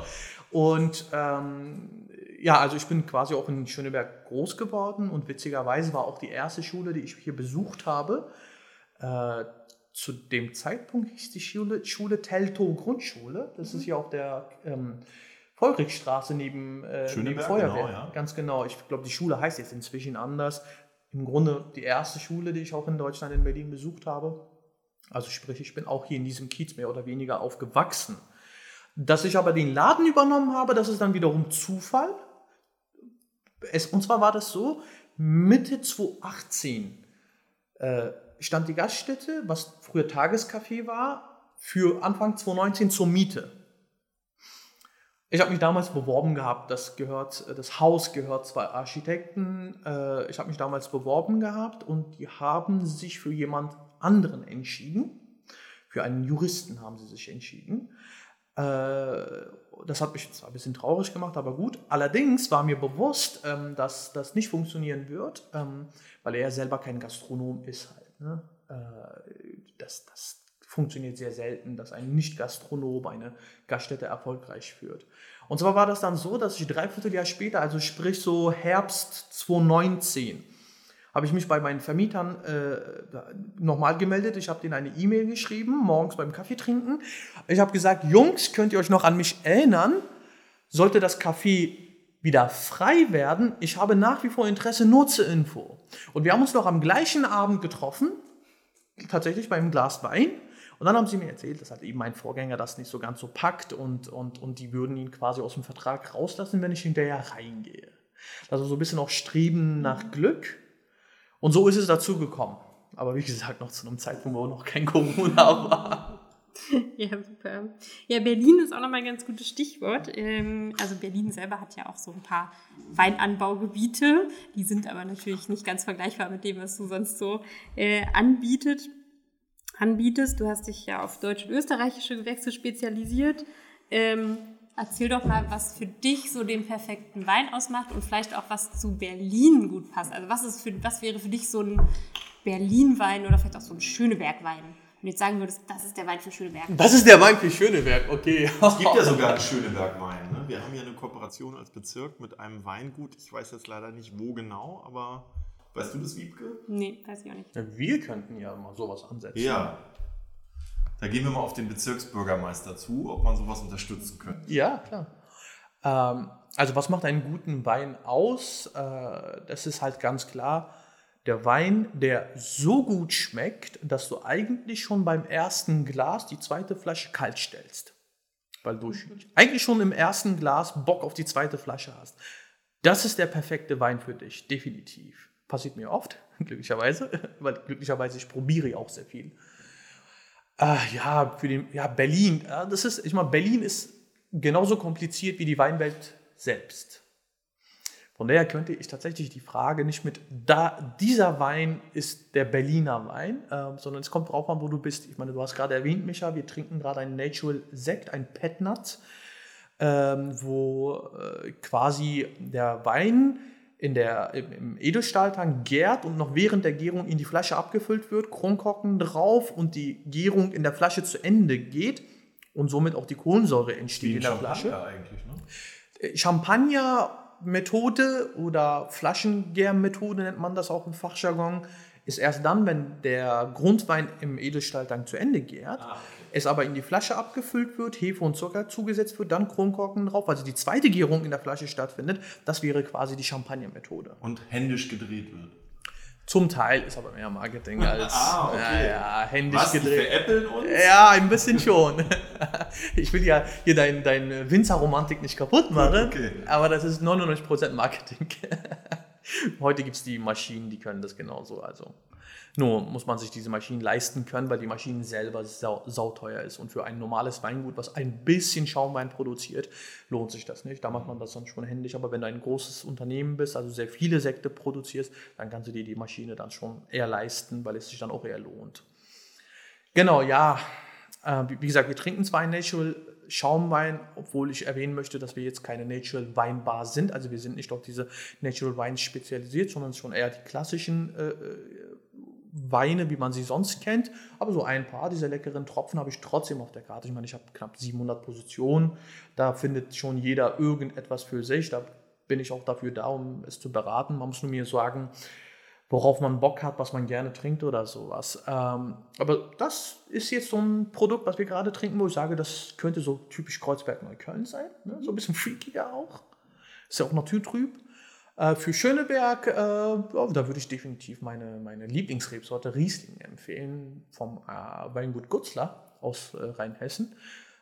Und 0.51 1.05
ähm, 1.13 2.09
ja, 2.39 2.59
also 2.59 2.75
ich 2.75 2.85
bin 2.85 3.05
quasi 3.05 3.33
auch 3.33 3.47
in 3.47 3.67
Schöneberg 3.67 4.25
groß 4.25 4.57
geworden 4.57 5.09
und 5.09 5.27
witzigerweise 5.27 5.93
war 5.93 6.05
auch 6.05 6.17
die 6.17 6.29
erste 6.29 6.63
Schule, 6.63 6.93
die 6.93 7.01
ich 7.01 7.15
hier 7.15 7.35
besucht 7.35 7.85
habe. 7.85 8.31
Äh, 8.99 9.45
zu 9.93 10.13
dem 10.13 10.53
Zeitpunkt 10.53 11.09
hieß 11.09 11.31
die 11.31 11.39
Schule, 11.39 11.85
Schule 11.85 12.21
Teltow 12.21 12.75
Grundschule. 12.75 13.53
Das 13.57 13.73
mhm. 13.73 13.79
ist 13.79 13.85
ja 13.85 13.95
auch 13.95 14.09
der 14.09 14.49
ähm, 14.65 14.99
Feurigstraße 15.55 16.33
neben, 16.33 16.83
äh, 16.85 17.15
neben 17.17 17.39
Feuerwehr. 17.39 17.85
Genau, 17.85 17.89
ja. 17.89 18.11
Ganz 18.13 18.35
genau. 18.35 18.65
Ich 18.65 18.77
glaube, 18.87 19.03
die 19.03 19.11
Schule 19.11 19.39
heißt 19.39 19.59
jetzt 19.59 19.73
inzwischen 19.73 20.15
anders. 20.15 20.63
Im 21.13 21.25
Grunde 21.25 21.65
die 21.75 21.83
erste 21.83 22.19
Schule, 22.19 22.53
die 22.53 22.61
ich 22.61 22.73
auch 22.73 22.87
in 22.87 22.97
Deutschland, 22.97 23.33
in 23.33 23.43
Berlin 23.43 23.69
besucht 23.69 24.05
habe. 24.05 24.47
Also 25.09 25.29
sprich, 25.29 25.59
ich 25.59 25.73
bin 25.75 25.85
auch 25.85 26.05
hier 26.05 26.17
in 26.17 26.23
diesem 26.23 26.47
Kiez 26.47 26.77
mehr 26.77 26.89
oder 26.89 27.05
weniger 27.05 27.41
aufgewachsen. 27.41 28.17
Dass 28.95 29.25
ich 29.25 29.37
aber 29.37 29.53
den 29.53 29.73
Laden 29.73 30.05
übernommen 30.05 30.53
habe, 30.53 30.73
das 30.73 30.89
ist 30.89 31.01
dann 31.01 31.13
wiederum 31.13 31.49
Zufall. 31.51 32.13
Es, 33.71 33.87
und 33.87 34.03
zwar 34.03 34.21
war 34.21 34.31
das 34.31 34.51
so, 34.51 34.81
Mitte 35.17 35.81
2018 35.81 37.05
äh, 37.75 38.11
stand 38.39 38.67
die 38.67 38.73
Gaststätte, 38.73 39.43
was 39.45 39.73
früher 39.81 40.07
Tagescafé 40.07 40.87
war, 40.87 41.53
für 41.57 42.03
Anfang 42.03 42.37
2019 42.37 42.89
zur 42.89 43.07
Miete. 43.07 43.51
Ich 45.29 45.39
habe 45.39 45.51
mich 45.51 45.59
damals 45.59 45.89
beworben 45.89 46.35
gehabt, 46.35 46.71
das 46.71 46.97
gehört, 46.97 47.45
das 47.55 47.79
Haus 47.79 48.11
gehört 48.11 48.45
zwei 48.45 48.65
Architekten. 48.65 49.79
Äh, 49.85 50.29
ich 50.29 50.39
habe 50.39 50.49
mich 50.49 50.57
damals 50.57 50.91
beworben 50.91 51.39
gehabt 51.39 51.85
und 51.85 52.17
die 52.19 52.27
haben 52.27 52.85
sich 52.85 53.19
für 53.19 53.31
jemand 53.31 53.77
anderen 53.99 54.45
entschieden. 54.45 55.43
Für 55.87 56.03
einen 56.03 56.23
Juristen 56.23 56.81
haben 56.81 56.97
sie 56.97 57.07
sich 57.07 57.29
entschieden. 57.29 57.89
Äh, 58.55 58.61
das 59.85 60.01
hat 60.01 60.13
mich 60.13 60.31
zwar 60.31 60.49
ein 60.49 60.53
bisschen 60.53 60.73
traurig 60.73 61.13
gemacht, 61.13 61.37
aber 61.37 61.55
gut. 61.55 61.79
Allerdings 61.89 62.51
war 62.51 62.63
mir 62.63 62.79
bewusst, 62.79 63.41
ähm, 63.45 63.75
dass 63.75 64.13
das 64.13 64.35
nicht 64.35 64.49
funktionieren 64.49 65.09
wird, 65.09 65.43
ähm, 65.53 65.87
weil 66.23 66.35
er 66.35 66.51
selber 66.51 66.77
kein 66.77 66.99
Gastronom 66.99 67.63
ist 67.65 67.89
halt. 67.95 68.19
Ne? 68.19 68.41
Äh, 68.69 69.57
das, 69.77 70.05
das 70.05 70.41
funktioniert 70.71 71.17
sehr 71.17 71.31
selten, 71.31 71.75
dass 71.75 71.91
ein 71.91 72.13
Nicht-Gastronom 72.15 73.05
eine 73.07 73.33
Gaststätte 73.67 74.05
erfolgreich 74.05 74.73
führt. 74.73 75.05
Und 75.49 75.57
zwar 75.57 75.75
war 75.75 75.85
das 75.85 75.99
dann 75.99 76.15
so, 76.15 76.37
dass 76.37 76.59
ich 76.59 76.67
dreiviertel 76.67 77.13
Jahr 77.13 77.25
später, 77.25 77.59
also 77.59 77.79
sprich 77.79 78.21
so 78.21 78.51
Herbst 78.53 79.33
2019, 79.33 80.43
habe 81.13 81.25
ich 81.25 81.33
mich 81.33 81.47
bei 81.47 81.59
meinen 81.59 81.79
Vermietern 81.79 82.43
äh, 82.45 82.77
nochmal 83.59 83.97
gemeldet. 83.97 84.37
Ich 84.37 84.49
habe 84.49 84.61
denen 84.61 84.73
eine 84.73 84.89
E-Mail 84.95 85.25
geschrieben, 85.25 85.77
morgens 85.77 86.15
beim 86.15 86.31
Kaffee 86.31 86.55
trinken. 86.55 87.01
Ich 87.47 87.59
habe 87.59 87.71
gesagt, 87.71 88.05
Jungs, 88.05 88.53
könnt 88.53 88.73
ihr 88.73 88.79
euch 88.79 88.89
noch 88.89 89.03
an 89.03 89.17
mich 89.17 89.37
erinnern? 89.43 90.01
Sollte 90.69 90.99
das 90.99 91.19
Café 91.19 91.77
wieder 92.21 92.49
frei 92.49 93.07
werden, 93.09 93.53
ich 93.59 93.77
habe 93.77 93.95
nach 93.95 94.23
wie 94.23 94.29
vor 94.29 94.47
Interesse 94.47 94.85
nur 94.85 95.07
zur 95.07 95.27
Info. 95.27 95.79
Und 96.13 96.23
wir 96.23 96.33
haben 96.33 96.41
uns 96.41 96.53
noch 96.53 96.65
am 96.65 96.79
gleichen 96.79 97.25
Abend 97.25 97.61
getroffen, 97.61 98.11
tatsächlich 99.09 99.49
beim 99.49 99.71
Glas 99.71 100.03
Wein. 100.03 100.29
Und 100.77 100.85
dann 100.85 100.95
haben 100.95 101.07
sie 101.07 101.17
mir 101.17 101.29
erzählt, 101.29 101.61
dass 101.61 101.71
halt 101.71 101.83
eben 101.83 101.97
mein 101.97 102.13
Vorgänger 102.13 102.57
das 102.57 102.77
nicht 102.77 102.89
so 102.89 102.99
ganz 102.99 103.19
so 103.19 103.27
packt 103.27 103.73
und, 103.73 104.07
und, 104.07 104.41
und 104.41 104.59
die 104.59 104.71
würden 104.71 104.97
ihn 104.97 105.11
quasi 105.11 105.41
aus 105.41 105.55
dem 105.55 105.63
Vertrag 105.63 106.15
rauslassen, 106.15 106.61
wenn 106.61 106.71
ich 106.71 106.81
hinterher 106.81 107.23
reingehe. 107.35 107.91
Also 108.49 108.65
so 108.65 108.75
ein 108.75 108.79
bisschen 108.79 108.99
auch 108.99 109.09
Streben 109.09 109.81
nach 109.81 110.11
Glück. 110.11 110.57
Und 111.41 111.51
so 111.51 111.67
ist 111.67 111.75
es 111.75 111.87
dazu 111.87 112.17
gekommen. 112.17 112.55
Aber 112.95 113.15
wie 113.15 113.23
gesagt, 113.23 113.59
noch 113.59 113.71
zu 113.71 113.85
einem 113.85 113.97
Zeitpunkt, 113.97 114.37
wo 114.37 114.47
noch 114.47 114.63
kein 114.63 114.85
Corona 114.85 115.35
war. 115.69 116.19
Ja, 116.95 117.09
super. 117.09 117.69
Ja, 118.07 118.19
Berlin 118.19 118.59
ist 118.59 118.73
auch 118.73 118.79
nochmal 118.79 118.99
ein 118.99 119.05
ganz 119.05 119.25
gutes 119.25 119.47
Stichwort. 119.47 120.09
Ähm, 120.13 120.73
also 120.79 120.95
Berlin 120.95 121.31
selber 121.31 121.59
hat 121.59 121.75
ja 121.75 121.89
auch 121.89 121.97
so 121.97 122.11
ein 122.11 122.21
paar 122.21 122.53
Weinanbaugebiete. 122.93 124.29
Die 124.55 124.63
sind 124.63 124.89
aber 124.89 125.03
natürlich 125.03 125.49
nicht 125.49 125.65
ganz 125.65 125.83
vergleichbar 125.83 126.29
mit 126.29 126.43
dem, 126.45 126.57
was 126.57 126.77
du 126.77 126.87
sonst 126.87 127.17
so 127.17 127.41
äh, 127.75 128.05
anbietet 128.13 128.89
anbietest. 129.81 130.39
Du 130.39 130.47
hast 130.47 130.67
dich 130.67 130.85
ja 130.85 131.03
auf 131.03 131.19
deutsche 131.19 131.47
und 131.47 131.53
österreichische 131.53 132.15
Gewächse 132.15 132.51
spezialisiert. 132.51 133.45
Ähm, 133.89 134.37
erzähl 134.81 135.09
doch 135.09 135.23
mal, 135.25 135.45
was 135.49 135.77
für 135.77 135.85
dich 135.85 136.31
so 136.31 136.43
den 136.43 136.65
perfekten 136.65 137.27
Wein 137.27 137.53
ausmacht 137.53 137.91
und 137.91 138.03
vielleicht 138.03 138.35
auch, 138.35 138.43
was 138.47 138.79
zu 138.79 138.97
Berlin 138.97 139.69
gut 139.69 139.91
passt. 139.91 140.11
Also 140.11 140.27
was, 140.27 140.43
ist 140.43 140.61
für, 140.61 140.83
was 140.83 141.01
wäre 141.03 141.19
für 141.19 141.29
dich 141.29 141.49
so 141.49 141.61
ein 141.61 141.87
Berlin-Wein 142.43 143.27
oder 143.27 143.37
vielleicht 143.37 143.57
auch 143.57 143.61
so 143.61 143.75
ein 143.75 143.81
Schöneberg-Wein? 143.81 144.63
Wenn 144.63 145.07
du 145.07 145.07
jetzt 145.07 145.19
sagen 145.19 145.39
würdest, 145.39 145.61
das 145.67 145.85
ist 145.85 145.97
der 145.97 146.07
Wein 146.07 146.19
für 146.19 146.31
Schöneberg. 146.31 146.65
Das 146.69 146.93
ist 146.93 147.05
der 147.05 147.21
Wein 147.21 147.37
für 147.37 147.49
Schöneberg, 147.49 148.11
okay. 148.11 148.49
Es 148.61 148.77
gibt 148.77 148.95
ja 148.95 149.03
sogar 149.03 149.29
einen 149.29 149.39
Schöneberg-Wein. 149.39 150.31
Ne? 150.31 150.43
Wir 150.47 150.63
haben 150.63 150.73
ja 150.73 150.81
eine 150.81 150.93
Kooperation 150.93 151.55
als 151.55 151.69
Bezirk 151.69 152.19
mit 152.19 152.39
einem 152.39 152.65
Weingut. 152.65 153.15
Ich 153.15 153.31
weiß 153.31 153.51
jetzt 153.51 153.67
leider 153.67 153.91
nicht, 153.91 154.19
wo 154.19 154.33
genau, 154.33 154.83
aber 154.85 155.25
Weißt 155.73 155.93
du 155.93 155.99
das, 155.99 156.17
Wiebke? 156.17 156.43
Nee, 156.67 156.99
weiß 157.05 157.23
ich 157.23 157.31
auch 157.31 157.35
nicht. 157.35 157.55
Ja, 157.55 157.63
wir 157.77 157.99
könnten 158.01 158.37
ja 158.37 158.53
mal 158.55 158.75
sowas 158.75 159.05
ansetzen. 159.09 159.39
Ja. 159.39 159.77
Da 161.01 161.07
gehen 161.07 161.23
wir 161.23 161.31
mal 161.31 161.39
auf 161.39 161.53
den 161.53 161.67
Bezirksbürgermeister 161.67 162.77
zu, 162.77 163.11
ob 163.11 163.23
man 163.23 163.35
sowas 163.35 163.59
unterstützen 163.59 164.19
könnte. 164.19 164.49
Ja, 164.51 164.77
klar. 164.77 165.07
Ähm, 165.83 166.31
also 166.55 166.75
was 166.75 166.89
macht 166.89 167.03
einen 167.03 167.23
guten 167.23 167.65
Wein 167.65 167.97
aus? 168.05 168.67
Äh, 168.67 169.41
das 169.47 169.67
ist 169.67 169.81
halt 169.81 169.99
ganz 169.99 170.27
klar 170.27 170.73
der 171.25 171.45
Wein, 171.45 171.87
der 171.93 172.29
so 172.35 172.83
gut 172.83 173.13
schmeckt, 173.13 173.79
dass 173.83 174.09
du 174.09 174.23
eigentlich 174.23 174.83
schon 174.83 175.05
beim 175.05 175.25
ersten 175.25 175.85
Glas 175.85 176.25
die 176.25 176.39
zweite 176.39 176.75
Flasche 176.75 177.11
kalt 177.11 177.37
stellst. 177.37 177.93
Weil 178.63 178.77
du 178.77 178.93
eigentlich 179.35 179.61
schon 179.61 179.81
im 179.81 179.91
ersten 179.91 180.37
Glas 180.37 180.85
Bock 180.85 181.03
auf 181.03 181.13
die 181.13 181.25
zweite 181.25 181.57
Flasche 181.57 181.95
hast. 181.99 182.17
Das 182.83 183.05
ist 183.05 183.19
der 183.19 183.27
perfekte 183.27 183.79
Wein 183.79 183.99
für 183.99 184.13
dich, 184.13 184.47
definitiv. 184.47 185.29
Passiert 185.47 185.77
mir 185.77 185.91
oft, 185.91 186.17
glücklicherweise, 186.39 187.09
weil 187.39 187.53
glücklicherweise 187.65 188.17
ich 188.17 188.29
probiere 188.29 188.77
auch 188.77 188.89
sehr 188.89 189.05
viel. 189.05 189.31
Äh, 190.61 190.77
ja, 190.95 191.35
für 191.37 191.47
den, 191.47 191.67
ja, 191.73 191.87
Berlin, 191.87 192.45
äh, 192.45 192.69
das 192.69 192.85
ist, 192.85 193.03
ich 193.03 193.13
meine, 193.13 193.29
Berlin 193.29 193.63
ist 193.63 193.93
genauso 194.31 194.77
kompliziert 194.77 195.39
wie 195.39 195.45
die 195.45 195.57
Weinwelt 195.57 196.13
selbst. 196.35 197.03
Von 198.13 198.27
daher 198.27 198.47
könnte 198.47 198.73
ich 198.73 198.85
tatsächlich 198.85 199.31
die 199.31 199.39
Frage 199.39 199.83
nicht 199.83 200.05
mit, 200.05 200.19
da, 200.29 200.95
dieser 200.99 201.39
Wein 201.39 201.81
ist 201.93 202.35
der 202.35 202.45
Berliner 202.45 203.07
Wein, 203.07 203.43
äh, 203.49 203.75
sondern 203.79 204.01
es 204.01 204.11
kommt 204.11 204.29
drauf 204.29 204.47
an, 204.51 204.61
wo 204.61 204.67
du 204.67 204.77
bist. 204.77 205.07
Ich 205.09 205.17
meine, 205.17 205.33
du 205.33 205.41
hast 205.41 205.55
gerade 205.55 205.73
erwähnt, 205.73 206.05
Micha, 206.05 206.35
wir 206.35 206.45
trinken 206.45 206.79
gerade 206.79 206.99
einen 206.99 207.15
Natural 207.15 207.63
Sekt, 207.71 208.13
ein 208.13 208.31
Petnat, 208.31 208.99
ähm, 209.79 210.39
wo 210.43 211.09
äh, 211.17 211.53
quasi 211.53 212.27
der 212.37 212.85
Wein 212.85 213.39
in 213.81 213.93
der, 213.95 214.33
im 214.35 214.77
Edelstahltank 214.79 215.67
gärt 215.67 216.05
und 216.05 216.15
noch 216.15 216.35
während 216.35 216.63
der 216.63 216.73
Gärung 216.73 217.07
in 217.07 217.17
die 217.17 217.25
Flasche 217.25 217.57
abgefüllt 217.57 218.11
wird, 218.11 218.29
Kronkorken 218.29 218.99
drauf 218.99 219.49
und 219.49 219.73
die 219.73 220.03
Gärung 220.05 220.51
in 220.51 220.61
der 220.61 220.71
Flasche 220.71 221.03
zu 221.03 221.23
Ende 221.23 221.57
geht 221.57 222.03
und 222.53 222.69
somit 222.69 222.93
auch 222.93 223.07
die 223.07 223.15
Kohlensäure 223.15 223.75
entsteht 223.75 224.17
in 224.17 224.21
der 224.21 224.33
Champagner 224.33 224.55
Flasche. 224.55 224.85
eigentlich, 224.85 225.25
ne? 225.25 225.33
Äh, 225.99 226.15
Champagner-Methode 226.15 228.35
oder 228.37 228.87
Flaschengärmethode 228.91 230.25
nennt 230.25 230.39
man 230.39 230.53
das 230.53 230.69
auch 230.69 230.85
im 230.85 230.93
Fachjargon, 230.93 231.65
ist 232.05 232.19
erst 232.19 232.45
dann, 232.45 232.67
wenn 232.67 233.01
der 233.01 233.51
Grundwein 233.55 234.09
im 234.21 234.37
Edelstahltank 234.37 235.07
zu 235.07 235.17
Ende 235.17 235.41
gärt. 235.41 235.81
Ah, 235.81 235.93
okay. 235.93 236.20
Es 236.33 236.45
aber 236.47 236.63
in 236.63 236.73
die 236.73 236.81
Flasche 236.81 237.15
abgefüllt 237.17 237.77
wird, 237.77 237.99
Hefe 237.99 238.23
und 238.23 238.35
Zucker 238.37 238.69
zugesetzt 238.69 239.17
wird, 239.19 239.31
dann 239.31 239.47
Kronkorken 239.47 240.05
drauf, 240.05 240.27
also 240.29 240.43
die 240.43 240.53
zweite 240.55 240.89
Gärung 240.89 241.23
in 241.25 241.29
der 241.31 241.39
Flasche 241.39 241.67
stattfindet. 241.67 242.21
Das 242.45 242.63
wäre 242.63 242.83
quasi 242.83 243.15
die 243.15 243.23
Champagner-Methode. 243.23 244.15
Und 244.21 244.41
händisch 244.49 244.87
gedreht 244.89 245.31
wird. 245.31 245.49
Zum 246.27 246.47
Teil 246.47 246.83
ist 246.83 246.97
aber 246.97 247.11
mehr 247.11 247.29
Marketing 247.29 247.83
als 247.83 248.13
Ah, 248.13 248.49
okay. 248.53 248.57
ja, 248.61 248.83
ja, 248.85 249.27
händisch 249.29 249.59
Was, 249.59 249.71
gedreht. 249.73 250.07
veräppeln 250.07 250.45
uns? 250.45 250.67
Ja, 250.85 251.09
ein 251.09 251.27
bisschen 251.27 251.59
schon. 251.59 252.05
Ich 252.95 253.11
will 253.11 253.23
ja 253.23 253.43
hier 253.65 253.75
deine 253.75 254.01
dein 254.01 254.49
Winzerromantik 254.49 255.21
nicht 255.21 255.35
kaputt 255.35 255.71
machen, 255.71 256.05
Okay. 256.07 256.31
aber 256.45 256.69
das 256.69 256.83
ist 256.85 257.01
99% 257.01 257.71
Marketing. 257.71 258.27
Heute 259.59 259.83
gibt 259.83 259.95
es 259.95 260.03
die 260.03 260.17
Maschinen, 260.19 260.69
die 260.69 260.79
können 260.79 261.01
das 261.01 261.15
genauso. 261.17 261.61
Also. 261.61 261.93
Nur 262.57 262.81
muss 262.81 263.05
man 263.05 263.17
sich 263.17 263.31
diese 263.31 263.49
Maschinen 263.49 263.81
leisten 263.81 264.25
können, 264.25 264.49
weil 264.49 264.59
die 264.59 264.67
Maschinen 264.67 265.03
selber 265.03 265.45
sau, 265.45 265.83
sauteuer 265.85 266.41
ist. 266.41 266.59
Und 266.59 266.71
für 266.71 266.83
ein 266.83 266.99
normales 266.99 267.41
Weingut, 267.43 267.77
was 267.77 267.95
ein 267.95 268.25
bisschen 268.25 268.67
Schaumwein 268.67 269.09
produziert, 269.09 269.69
lohnt 270.09 270.31
sich 270.31 270.43
das 270.43 270.65
nicht. 270.65 270.83
Da 270.83 270.89
macht 270.89 271.07
man 271.07 271.17
das 271.17 271.33
dann 271.33 271.47
schon 271.47 271.63
händisch. 271.63 271.95
Aber 271.95 272.11
wenn 272.11 272.21
du 272.21 272.27
ein 272.27 272.41
großes 272.41 272.83
Unternehmen 272.83 273.37
bist, 273.37 273.55
also 273.55 273.69
sehr 273.69 273.87
viele 273.87 274.19
Sekte 274.19 274.49
produzierst, 274.49 275.13
dann 275.37 275.49
kannst 275.49 275.69
du 275.69 275.71
dir 275.71 275.83
die 275.83 275.95
Maschine 275.95 276.35
dann 276.35 276.51
schon 276.51 276.81
eher 276.89 277.07
leisten, 277.07 277.63
weil 277.63 277.77
es 277.77 277.89
sich 277.89 277.99
dann 277.99 278.11
auch 278.11 278.25
eher 278.25 278.39
lohnt. 278.39 278.83
Genau, 279.93 280.21
ja. 280.21 280.59
Äh, 281.23 281.43
wie 281.47 281.67
gesagt, 281.67 281.87
wir 281.87 281.95
trinken 281.95 282.25
zwar 282.25 282.41
einen 282.41 282.51
Natural 282.51 282.95
Schaumwein, 283.31 284.01
obwohl 284.17 284.51
ich 284.51 284.67
erwähnen 284.67 284.93
möchte, 284.93 285.17
dass 285.17 285.37
wir 285.37 285.43
jetzt 285.43 285.63
keine 285.63 285.85
Natural 285.85 286.35
Weinbar 286.35 286.85
sind. 286.85 287.13
Also 287.13 287.31
wir 287.31 287.39
sind 287.39 287.55
nicht 287.55 287.71
auf 287.71 287.81
diese 287.81 288.09
Natural 288.41 288.75
Wines 288.75 288.99
spezialisiert, 288.99 289.69
sondern 289.69 289.93
schon 289.93 290.11
eher 290.11 290.29
die 290.29 290.41
klassischen 290.41 291.15
äh, 291.15 291.29
äh, 291.29 291.57
Weine, 292.53 293.09
wie 293.09 293.17
man 293.17 293.31
sie 293.31 293.43
sonst 293.43 293.81
kennt. 293.81 294.11
Aber 294.39 294.51
so 294.51 294.63
ein 294.63 294.87
paar 294.87 295.09
dieser 295.09 295.27
leckeren 295.27 295.65
Tropfen 295.65 295.99
habe 295.99 296.09
ich 296.09 296.19
trotzdem 296.19 296.61
auf 296.61 296.71
der 296.71 296.81
Karte. 296.81 297.07
Ich 297.07 297.13
meine, 297.13 297.25
ich 297.25 297.33
habe 297.33 297.43
knapp 297.53 297.77
700 297.77 298.21
Positionen. 298.21 298.97
Da 299.35 299.53
findet 299.53 299.95
schon 299.95 300.17
jeder 300.17 300.59
irgendetwas 300.59 301.23
für 301.23 301.43
sich. 301.43 301.69
Da 301.69 301.83
bin 302.27 302.39
ich 302.39 302.51
auch 302.51 302.63
dafür 302.63 302.91
da, 302.91 303.07
um 303.07 303.43
es 303.47 303.59
zu 303.59 303.71
beraten. 303.71 304.17
Man 304.17 304.29
muss 304.29 304.41
nur 304.43 304.51
mir 304.51 304.65
sagen, 304.65 305.09
worauf 305.91 306.21
man 306.21 306.39
Bock 306.39 306.63
hat, 306.63 306.79
was 306.79 306.93
man 306.93 307.05
gerne 307.05 307.33
trinkt 307.33 307.63
oder 307.63 307.85
sowas. 307.85 308.43
Ähm, 308.47 308.95
aber 309.19 309.51
das 309.57 309.97
ist 310.09 310.31
jetzt 310.31 310.49
so 310.49 310.57
ein 310.57 310.91
Produkt, 310.91 311.25
was 311.25 311.37
wir 311.37 311.45
gerade 311.45 311.71
trinken, 311.73 311.99
wo 311.99 312.07
ich 312.07 312.13
sage, 312.13 312.37
das 312.37 312.75
könnte 312.77 313.01
so 313.01 313.17
typisch 313.29 313.59
Kreuzberg-Neukölln 313.59 314.45
sein. 314.45 314.69
Ne? 314.85 314.99
So 315.01 315.11
ein 315.11 315.15
bisschen 315.15 315.35
freakiger 315.35 315.93
auch. 315.93 316.21
Ist 316.89 316.99
ja 316.99 317.05
auch 317.05 317.11
naturtrüb. 317.11 317.77
Äh, 318.37 318.55
für 318.55 318.73
Schöneberg, 318.73 319.47
äh, 319.47 319.53
da 319.53 320.47
würde 320.47 320.57
ich 320.57 320.67
definitiv 320.67 321.21
meine, 321.21 321.59
meine 321.59 321.85
Lieblingsrebsorte 321.85 322.75
Riesling 322.75 323.19
empfehlen 323.21 324.05
vom 324.11 324.39
äh, 324.47 324.51
Weingut 324.93 325.29
Gutzler 325.29 325.97
aus 326.01 326.33
äh, 326.33 326.43
Rheinhessen. 326.43 327.15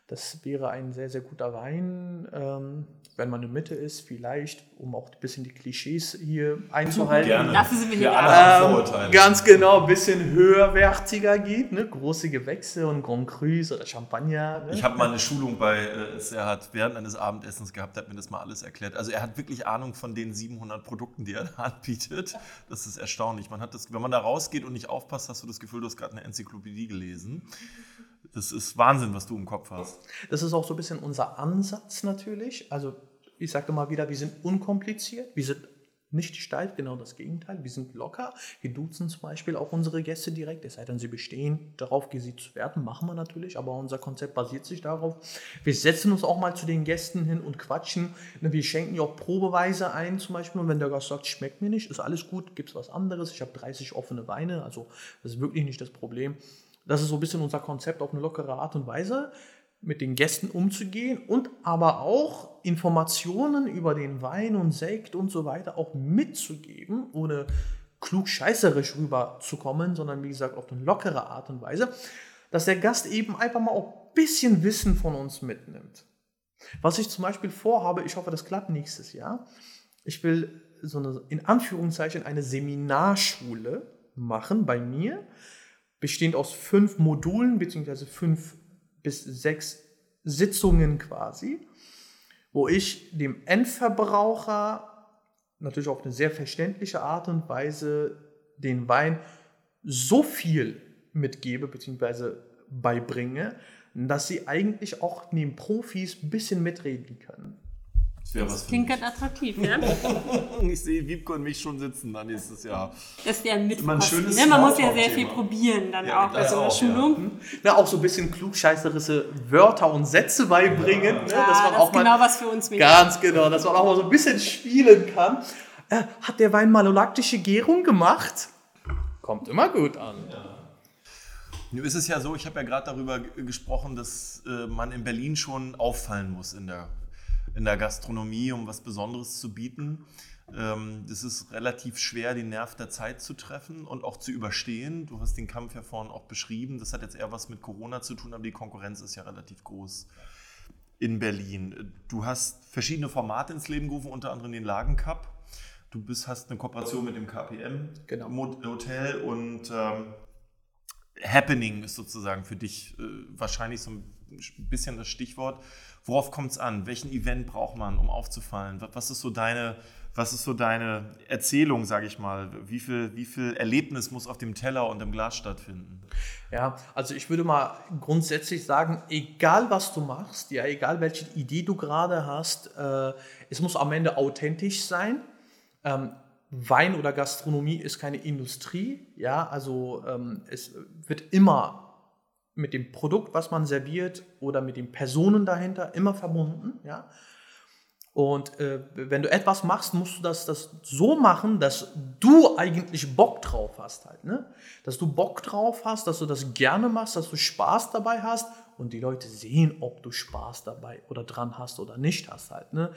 Das 0.10 0.44
wäre 0.44 0.70
ein 0.72 0.92
sehr, 0.92 1.08
sehr 1.08 1.22
guter 1.22 1.54
Wein, 1.54 2.28
ähm, 2.34 2.88
wenn 3.16 3.30
man 3.30 3.44
in 3.44 3.50
der 3.50 3.54
Mitte 3.54 3.76
ist, 3.76 4.02
vielleicht, 4.08 4.64
um 4.80 4.96
auch 4.96 5.12
ein 5.12 5.20
bisschen 5.20 5.44
die 5.44 5.52
Klischees 5.52 6.18
hier 6.20 6.58
einzuhalten. 6.72 7.28
Gerne. 7.28 7.54
Dafür 7.54 7.78
sind 7.78 7.92
wir 7.92 7.98
hier 8.00 8.10
Ähm, 8.12 8.62
Vorurteile. 8.72 9.12
ganz 9.12 9.44
genau, 9.44 9.82
ein 9.82 9.86
bisschen 9.86 10.32
höherwertiger 10.32 11.38
geht, 11.38 11.72
ne? 11.74 11.86
große 11.88 12.32
Gewächse 12.32 12.88
und 12.88 13.04
Grand 13.04 13.28
Crus 13.28 13.72
oder 13.72 13.86
Champagner. 13.86 14.64
Ne? 14.66 14.72
Ich 14.74 14.84
habe 14.84 14.98
mal 14.98 15.10
eine 15.10 15.20
Schulung 15.20 15.60
bei 15.60 15.78
äh, 15.78 16.20
Serhat 16.20 16.70
während 16.72 16.96
eines 16.96 17.16
Abendessens 17.16 17.72
gehabt, 17.72 17.96
der 17.96 18.04
hat 18.04 18.10
mir 18.10 18.16
das 18.16 18.32
mal 18.32 18.40
alles 18.40 18.64
erklärt. 18.64 18.96
Also 18.96 19.12
er 19.12 19.22
hat 19.22 19.38
wirklich 19.38 19.68
Ahnung 19.68 19.94
von 19.94 20.16
den 20.16 20.34
700 20.34 20.84
Produkten, 20.84 21.24
die 21.24 21.34
er 21.36 21.44
da 21.56 21.64
anbietet. 21.64 22.36
Das 22.68 22.88
ist 22.88 22.98
erstaunlich. 22.98 23.52
Man 23.52 23.62
hat 23.62 23.76
das, 23.76 23.94
wenn 23.94 24.02
man 24.02 24.10
da 24.10 24.18
rausgeht 24.18 24.66
und 24.66 24.74
nicht 24.74 24.90
aufpasst, 24.90 25.30
hast 25.30 25.44
du 25.44 25.48
das 25.48 25.60
Gefühl, 25.60 25.82
du 25.82 25.86
hast 25.86 25.98
gerade 25.98 26.14
eine 26.14 26.24
Enzyklopädie 26.24 26.88
gelesen. 26.88 27.44
Das 28.34 28.52
ist 28.52 28.78
Wahnsinn, 28.78 29.14
was 29.14 29.26
du 29.26 29.36
im 29.36 29.46
Kopf 29.46 29.72
hast. 29.72 30.00
Das 30.30 30.44
ist 30.44 30.54
auch 30.54 30.66
so 30.66 30.74
ein 30.74 30.78
bisschen 30.78 31.00
unser 31.00 31.40
Ansatz 31.40 32.04
natürlich. 32.04 32.72
Also 32.72 32.96
ich 33.38 33.52
sage 33.52 33.72
mal 33.72 33.90
wieder, 33.90 34.10
wir 34.10 34.18
sind 34.18 34.44
unkompliziert, 34.44 35.36
wir 35.36 35.46
sind 35.46 35.68
nicht 36.12 36.36
steif, 36.38 36.76
genau 36.76 36.96
das 36.96 37.16
Gegenteil. 37.16 37.64
Wir 37.64 37.70
sind 37.70 37.94
locker. 37.94 38.34
Wir 38.62 38.74
duzen 38.74 39.10
zum 39.10 39.22
Beispiel 39.22 39.56
auch 39.56 39.72
unsere 39.72 40.02
Gäste 40.02 40.32
direkt, 40.32 40.66
es 40.66 40.74
sei 40.74 40.86
denn, 40.86 40.98
sie 40.98 41.08
bestehen 41.08 41.74
darauf, 41.78 42.10
gesiezt 42.10 42.40
zu 42.40 42.56
werden. 42.56 42.84
Machen 42.84 43.08
wir 43.08 43.14
natürlich, 43.14 43.58
aber 43.58 43.74
unser 43.78 44.00
Konzept 44.00 44.34
basiert 44.34 44.66
sich 44.66 44.82
darauf. 44.82 45.18
Wir 45.64 45.76
setzen 45.76 46.12
uns 46.12 46.24
auch 46.24 46.40
mal 46.40 46.56
zu 46.56 46.66
den 46.66 46.84
Gästen 46.84 47.26
hin 47.26 47.42
und 47.42 47.60
quatschen. 47.60 48.16
Ne, 48.42 48.52
Wir 48.52 48.64
schenken 48.64 48.96
ja 48.96 49.04
auch 49.04 49.16
Probeweise 49.16 49.94
ein 49.94 50.18
zum 50.18 50.34
Beispiel. 50.34 50.62
Und 50.62 50.68
wenn 50.68 50.80
der 50.80 50.90
Gast 50.90 51.10
sagt, 51.10 51.28
schmeckt 51.28 51.62
mir 51.62 51.70
nicht, 51.70 51.92
ist 51.92 52.00
alles 52.00 52.28
gut, 52.28 52.56
gibt 52.56 52.70
es 52.70 52.76
was 52.76 52.90
anderes. 52.90 53.32
Ich 53.32 53.42
habe 53.42 53.52
30 53.52 53.94
offene 53.94 54.28
Weine, 54.28 54.64
also 54.64 54.88
das 55.22 55.34
ist 55.34 55.40
wirklich 55.40 55.64
nicht 55.64 55.80
das 55.80 55.92
Problem. 55.92 56.38
Das 56.90 57.02
ist 57.04 57.10
so 57.10 57.18
ein 57.18 57.20
bisschen 57.20 57.42
unser 57.42 57.60
Konzept 57.60 58.02
auf 58.02 58.14
eine 58.14 58.22
lockere 58.22 58.54
Art 58.54 58.76
und 58.76 58.88
Weise 58.88 59.32
mit 59.80 60.02
den 60.02 60.16
Gästen 60.16 60.50
umzugehen 60.50 61.20
und 61.28 61.52
aber 61.62 62.02
auch 62.02 62.64
Informationen 62.64 63.68
über 63.68 63.94
den 63.94 64.24
Wein 64.24 64.56
und 64.56 64.72
Sekt 64.72 65.16
und 65.16 65.30
so 65.30 65.46
weiter 65.46 65.78
auch 65.78 65.94
mitzugeben, 65.94 67.12
ohne 67.14 67.46
klugscheißerisch 68.02 68.96
rüberzukommen, 68.98 69.96
sondern 69.96 70.24
wie 70.24 70.30
gesagt 70.30 70.58
auf 70.58 70.72
eine 70.72 70.82
lockere 70.82 71.28
Art 71.28 71.52
und 71.52 71.62
Weise, 71.62 71.94
dass 72.50 72.66
der 72.66 72.78
Gast 72.78 73.06
eben 73.06 73.36
einfach 73.36 73.60
mal 73.60 73.72
auch 73.72 73.94
ein 73.94 74.14
bisschen 74.16 74.64
Wissen 74.64 74.96
von 74.96 75.14
uns 75.14 75.44
mitnimmt. 75.44 76.06
Was 76.82 76.98
ich 76.98 77.08
zum 77.08 77.22
Beispiel 77.22 77.52
vorhabe, 77.52 78.02
ich 78.02 78.16
hoffe, 78.16 78.32
das 78.32 78.46
klappt 78.46 78.72
nächstes 78.72 79.14
Jahr. 79.14 79.46
Ich 80.04 80.24
will 80.24 80.60
so 80.82 80.98
eine, 80.98 81.22
in 81.30 81.46
Anführungszeichen, 81.46 82.24
eine 82.26 82.42
Seminarschule 82.42 83.86
machen 84.16 84.66
bei 84.66 84.80
mir, 84.80 85.26
bestehend 86.00 86.36
aus 86.36 86.54
fünf 86.54 86.98
Modulen, 86.98 87.60
beziehungsweise 87.60 88.06
fünf 88.06 88.56
bis 89.04 89.24
sechs 89.24 89.84
Sitzungen 90.24 90.98
quasi, 90.98 91.60
wo 92.52 92.68
ich 92.68 93.18
dem 93.18 93.42
Endverbraucher 93.46 94.86
natürlich 95.60 95.90
auf 95.90 96.04
eine 96.04 96.12
sehr 96.12 96.32
verständliche 96.32 97.02
Art 97.02 97.28
und 97.28 97.48
Weise 97.50 98.18
den 98.58 98.88
Wein 98.88 99.20
so 99.84 100.24
viel 100.24 100.82
mitgebe, 101.14 101.68
beziehungsweise 101.68 102.44
beibringe, 102.70 103.56
dass 103.94 104.28
sie 104.28 104.48
eigentlich 104.48 105.02
auch 105.02 105.32
neben 105.32 105.56
Profis 105.56 106.22
ein 106.22 106.30
bisschen 106.30 106.64
mitreden 106.64 107.20
können. 107.20 107.58
Das 108.30 108.36
wäre 108.36 108.46
was 108.46 108.62
für 108.62 108.68
Klingt 108.68 108.88
ganz 108.88 109.02
attraktiv, 109.02 109.58
ja? 109.58 109.80
Ich 110.62 110.84
sehe 110.84 111.08
Wiebke 111.08 111.34
und 111.34 111.42
mich 111.42 111.60
schon 111.60 111.80
sitzen 111.80 112.14
dann 112.14 112.28
nächstes 112.28 112.64
Jahr. 112.64 112.94
Das 113.26 113.44
ja 113.44 113.56
ein 113.56 113.68
Mitkosten. 113.68 114.02
schönes 114.04 114.38
Ne? 114.38 114.46
Man 114.46 114.62
muss 114.62 114.78
ja 114.78 114.94
sehr 114.94 115.10
viel 115.10 115.26
probieren 115.26 115.92
dann 115.92 116.06
Ja, 116.06 116.28
auch 116.28 116.32
bei 116.32 116.42
das 116.42 116.52
so 116.52 116.58
einer 116.58 116.68
auch, 116.68 116.82
ja. 116.82 116.88
Schulung. 116.88 117.32
Na, 117.64 117.76
auch 117.76 117.88
so 117.88 117.98
ein 117.98 118.04
bisschen 118.04 118.30
klugscheißerische 118.30 119.30
Wörter 119.50 119.92
und 119.92 120.06
Sätze 120.06 120.46
beibringen, 120.46 121.16
ne, 121.16 121.32
Ja, 121.32 121.48
dass 121.48 121.58
man 121.64 121.74
das 121.74 121.82
auch 121.82 121.88
ist 121.88 121.96
mal 121.96 122.04
genau 122.04 122.20
was 122.20 122.38
für 122.38 122.48
uns 122.50 122.70
Mädchen. 122.70 122.88
Ganz 122.88 123.20
genau, 123.20 123.50
dass 123.50 123.64
man 123.64 123.76
auch 123.76 123.86
mal 123.86 123.96
so 123.96 124.04
ein 124.04 124.10
bisschen 124.10 124.40
spielen 124.40 125.12
kann. 125.16 125.44
Äh, 125.90 126.04
hat 126.22 126.40
der 126.40 126.54
Wein 126.54 126.70
malolaktische 126.70 127.40
Gärung 127.40 127.84
gemacht? 127.84 128.50
Kommt 129.24 129.48
immer 129.48 129.70
gut 129.70 129.98
an. 129.98 130.18
Nun 131.72 131.84
ist 131.84 131.96
es 131.96 132.08
ja 132.08 132.20
so, 132.20 132.36
ich 132.36 132.46
habe 132.46 132.60
ja 132.60 132.64
gerade 132.66 132.86
darüber 132.86 133.18
gesprochen, 133.20 133.96
dass 133.96 134.44
äh, 134.46 134.68
man 134.68 134.92
in 134.92 135.04
Berlin 135.04 135.36
schon 135.36 135.74
auffallen 135.80 136.32
muss 136.32 136.54
in 136.54 136.68
der, 136.68 136.90
in 137.56 137.66
der 137.66 137.78
Gastronomie, 137.78 138.52
um 138.52 138.68
was 138.68 138.82
Besonderes 138.82 139.40
zu 139.40 139.54
bieten. 139.54 140.06
Ähm, 140.56 141.06
das 141.08 141.24
ist 141.24 141.52
relativ 141.52 141.98
schwer, 141.98 142.34
den 142.34 142.50
Nerv 142.50 142.76
der 142.76 142.90
Zeit 142.90 143.22
zu 143.22 143.34
treffen 143.34 143.86
und 143.86 144.04
auch 144.04 144.18
zu 144.18 144.32
überstehen. 144.32 145.06
Du 145.06 145.20
hast 145.20 145.36
den 145.36 145.48
Kampf 145.48 145.76
ja 145.76 145.82
vorhin 145.82 146.12
auch 146.12 146.26
beschrieben. 146.26 146.80
Das 146.80 146.94
hat 146.94 147.02
jetzt 147.02 147.16
eher 147.16 147.32
was 147.32 147.50
mit 147.50 147.62
Corona 147.62 148.02
zu 148.02 148.16
tun, 148.16 148.34
aber 148.34 148.44
die 148.44 148.52
Konkurrenz 148.52 149.02
ist 149.02 149.16
ja 149.16 149.24
relativ 149.24 149.64
groß 149.64 150.08
in 151.00 151.20
Berlin. 151.20 151.94
Du 152.08 152.26
hast 152.26 152.66
verschiedene 152.66 153.10
Formate 153.10 153.54
ins 153.54 153.68
Leben 153.68 153.88
gerufen, 153.88 154.12
unter 154.12 154.32
anderem 154.32 154.52
den 154.52 154.64
Lagen 154.64 154.96
Cup. 154.96 155.34
Du 155.92 156.04
bist, 156.04 156.28
hast 156.28 156.50
eine 156.50 156.60
Kooperation 156.60 157.06
mit 157.06 157.16
dem 157.16 157.26
KPM 157.26 157.90
Genau. 158.06 158.30
Hotel 158.64 159.22
und 159.22 159.72
ähm, 159.74 160.14
Happening 161.24 161.84
ist 161.84 161.96
sozusagen 161.96 162.46
für 162.46 162.56
dich 162.56 162.98
äh, 163.00 163.04
wahrscheinlich 163.30 163.82
so 163.82 163.92
ein 163.92 164.04
bisschen 164.58 164.98
das 164.98 165.08
Stichwort. 165.08 165.64
Worauf 166.06 166.32
kommt 166.32 166.52
es 166.52 166.58
an? 166.58 166.86
Welchen 166.86 167.12
Event 167.12 167.48
braucht 167.48 167.78
man, 167.78 167.98
um 167.98 168.10
aufzufallen? 168.10 168.82
Wa- 168.82 168.90
Was 168.94 169.12
ist 169.12 169.22
so 169.22 169.30
deine, 169.30 169.76
was 170.16 170.34
ist 170.34 170.44
so 170.44 170.54
deine 170.54 171.06
Erzählung, 171.28 171.86
sage 171.86 172.08
ich 172.08 172.20
mal? 172.20 172.50
Wie 172.68 172.80
viel, 172.80 173.16
wie 173.16 173.26
viel 173.26 173.54
Erlebnis 173.56 174.12
muss 174.12 174.28
auf 174.28 174.38
dem 174.38 174.56
Teller 174.56 174.90
und 174.90 175.02
im 175.02 175.12
Glas 175.12 175.36
stattfinden? 175.36 176.02
Ja, 176.52 176.78
also 176.96 177.14
ich 177.14 177.30
würde 177.30 177.44
mal 177.44 177.78
grundsätzlich 178.02 178.66
sagen, 178.66 179.04
egal 179.10 179.70
was 179.70 179.94
du 179.94 180.02
machst, 180.02 180.50
ja, 180.52 180.66
egal 180.66 181.00
welche 181.00 181.26
Idee 181.38 181.62
du 181.62 181.76
gerade 181.76 182.26
hast, 182.26 182.76
äh, 182.76 183.14
es 183.50 183.62
muss 183.62 183.76
am 183.76 183.92
Ende 183.92 184.18
authentisch 184.18 184.84
sein. 184.86 185.22
Ähm, 185.84 186.12
Wein 186.52 186.96
oder 186.96 187.14
Gastronomie 187.14 187.76
ist 187.76 188.00
keine 188.00 188.18
Industrie, 188.18 189.06
ja, 189.16 189.48
also 189.48 190.04
ähm, 190.08 190.42
es 190.50 190.72
wird 191.06 191.32
immer 191.32 191.89
mit 192.60 192.74
dem 192.74 192.92
Produkt, 192.92 193.34
was 193.34 193.52
man 193.52 193.66
serviert 193.66 194.24
oder 194.40 194.62
mit 194.62 194.78
den 194.78 194.92
Personen 194.92 195.46
dahinter 195.46 195.96
immer 195.96 196.14
verbunden, 196.14 196.80
ja. 196.84 197.10
Und 198.14 198.60
äh, 198.60 198.82
wenn 198.96 199.22
du 199.22 199.32
etwas 199.32 199.64
machst, 199.64 199.94
musst 199.94 200.18
du 200.18 200.22
das, 200.22 200.46
das 200.46 200.72
so 200.82 201.16
machen, 201.16 201.60
dass 201.60 201.94
du 202.20 202.58
eigentlich 202.58 203.16
Bock 203.16 203.42
drauf 203.42 203.78
hast 203.80 204.06
halt, 204.08 204.24
ne? 204.24 204.46
Dass 204.84 204.98
du 204.98 205.08
Bock 205.08 205.42
drauf 205.42 205.86
hast, 205.86 206.06
dass 206.08 206.20
du 206.20 206.26
das 206.26 206.54
gerne 206.54 206.90
machst, 206.90 207.16
dass 207.16 207.30
du 207.30 207.38
Spaß 207.38 207.92
dabei 207.92 208.22
hast 208.22 208.48
und 208.78 208.92
die 208.92 209.00
Leute 209.00 209.28
sehen, 209.28 209.78
ob 209.80 210.04
du 210.04 210.12
Spaß 210.12 210.64
dabei 210.66 211.02
oder 211.08 211.24
dran 211.24 211.58
hast 211.58 211.80
oder 211.80 211.98
nicht 211.98 212.30
hast 212.30 212.52
halt, 212.52 212.74
ne? 212.74 212.92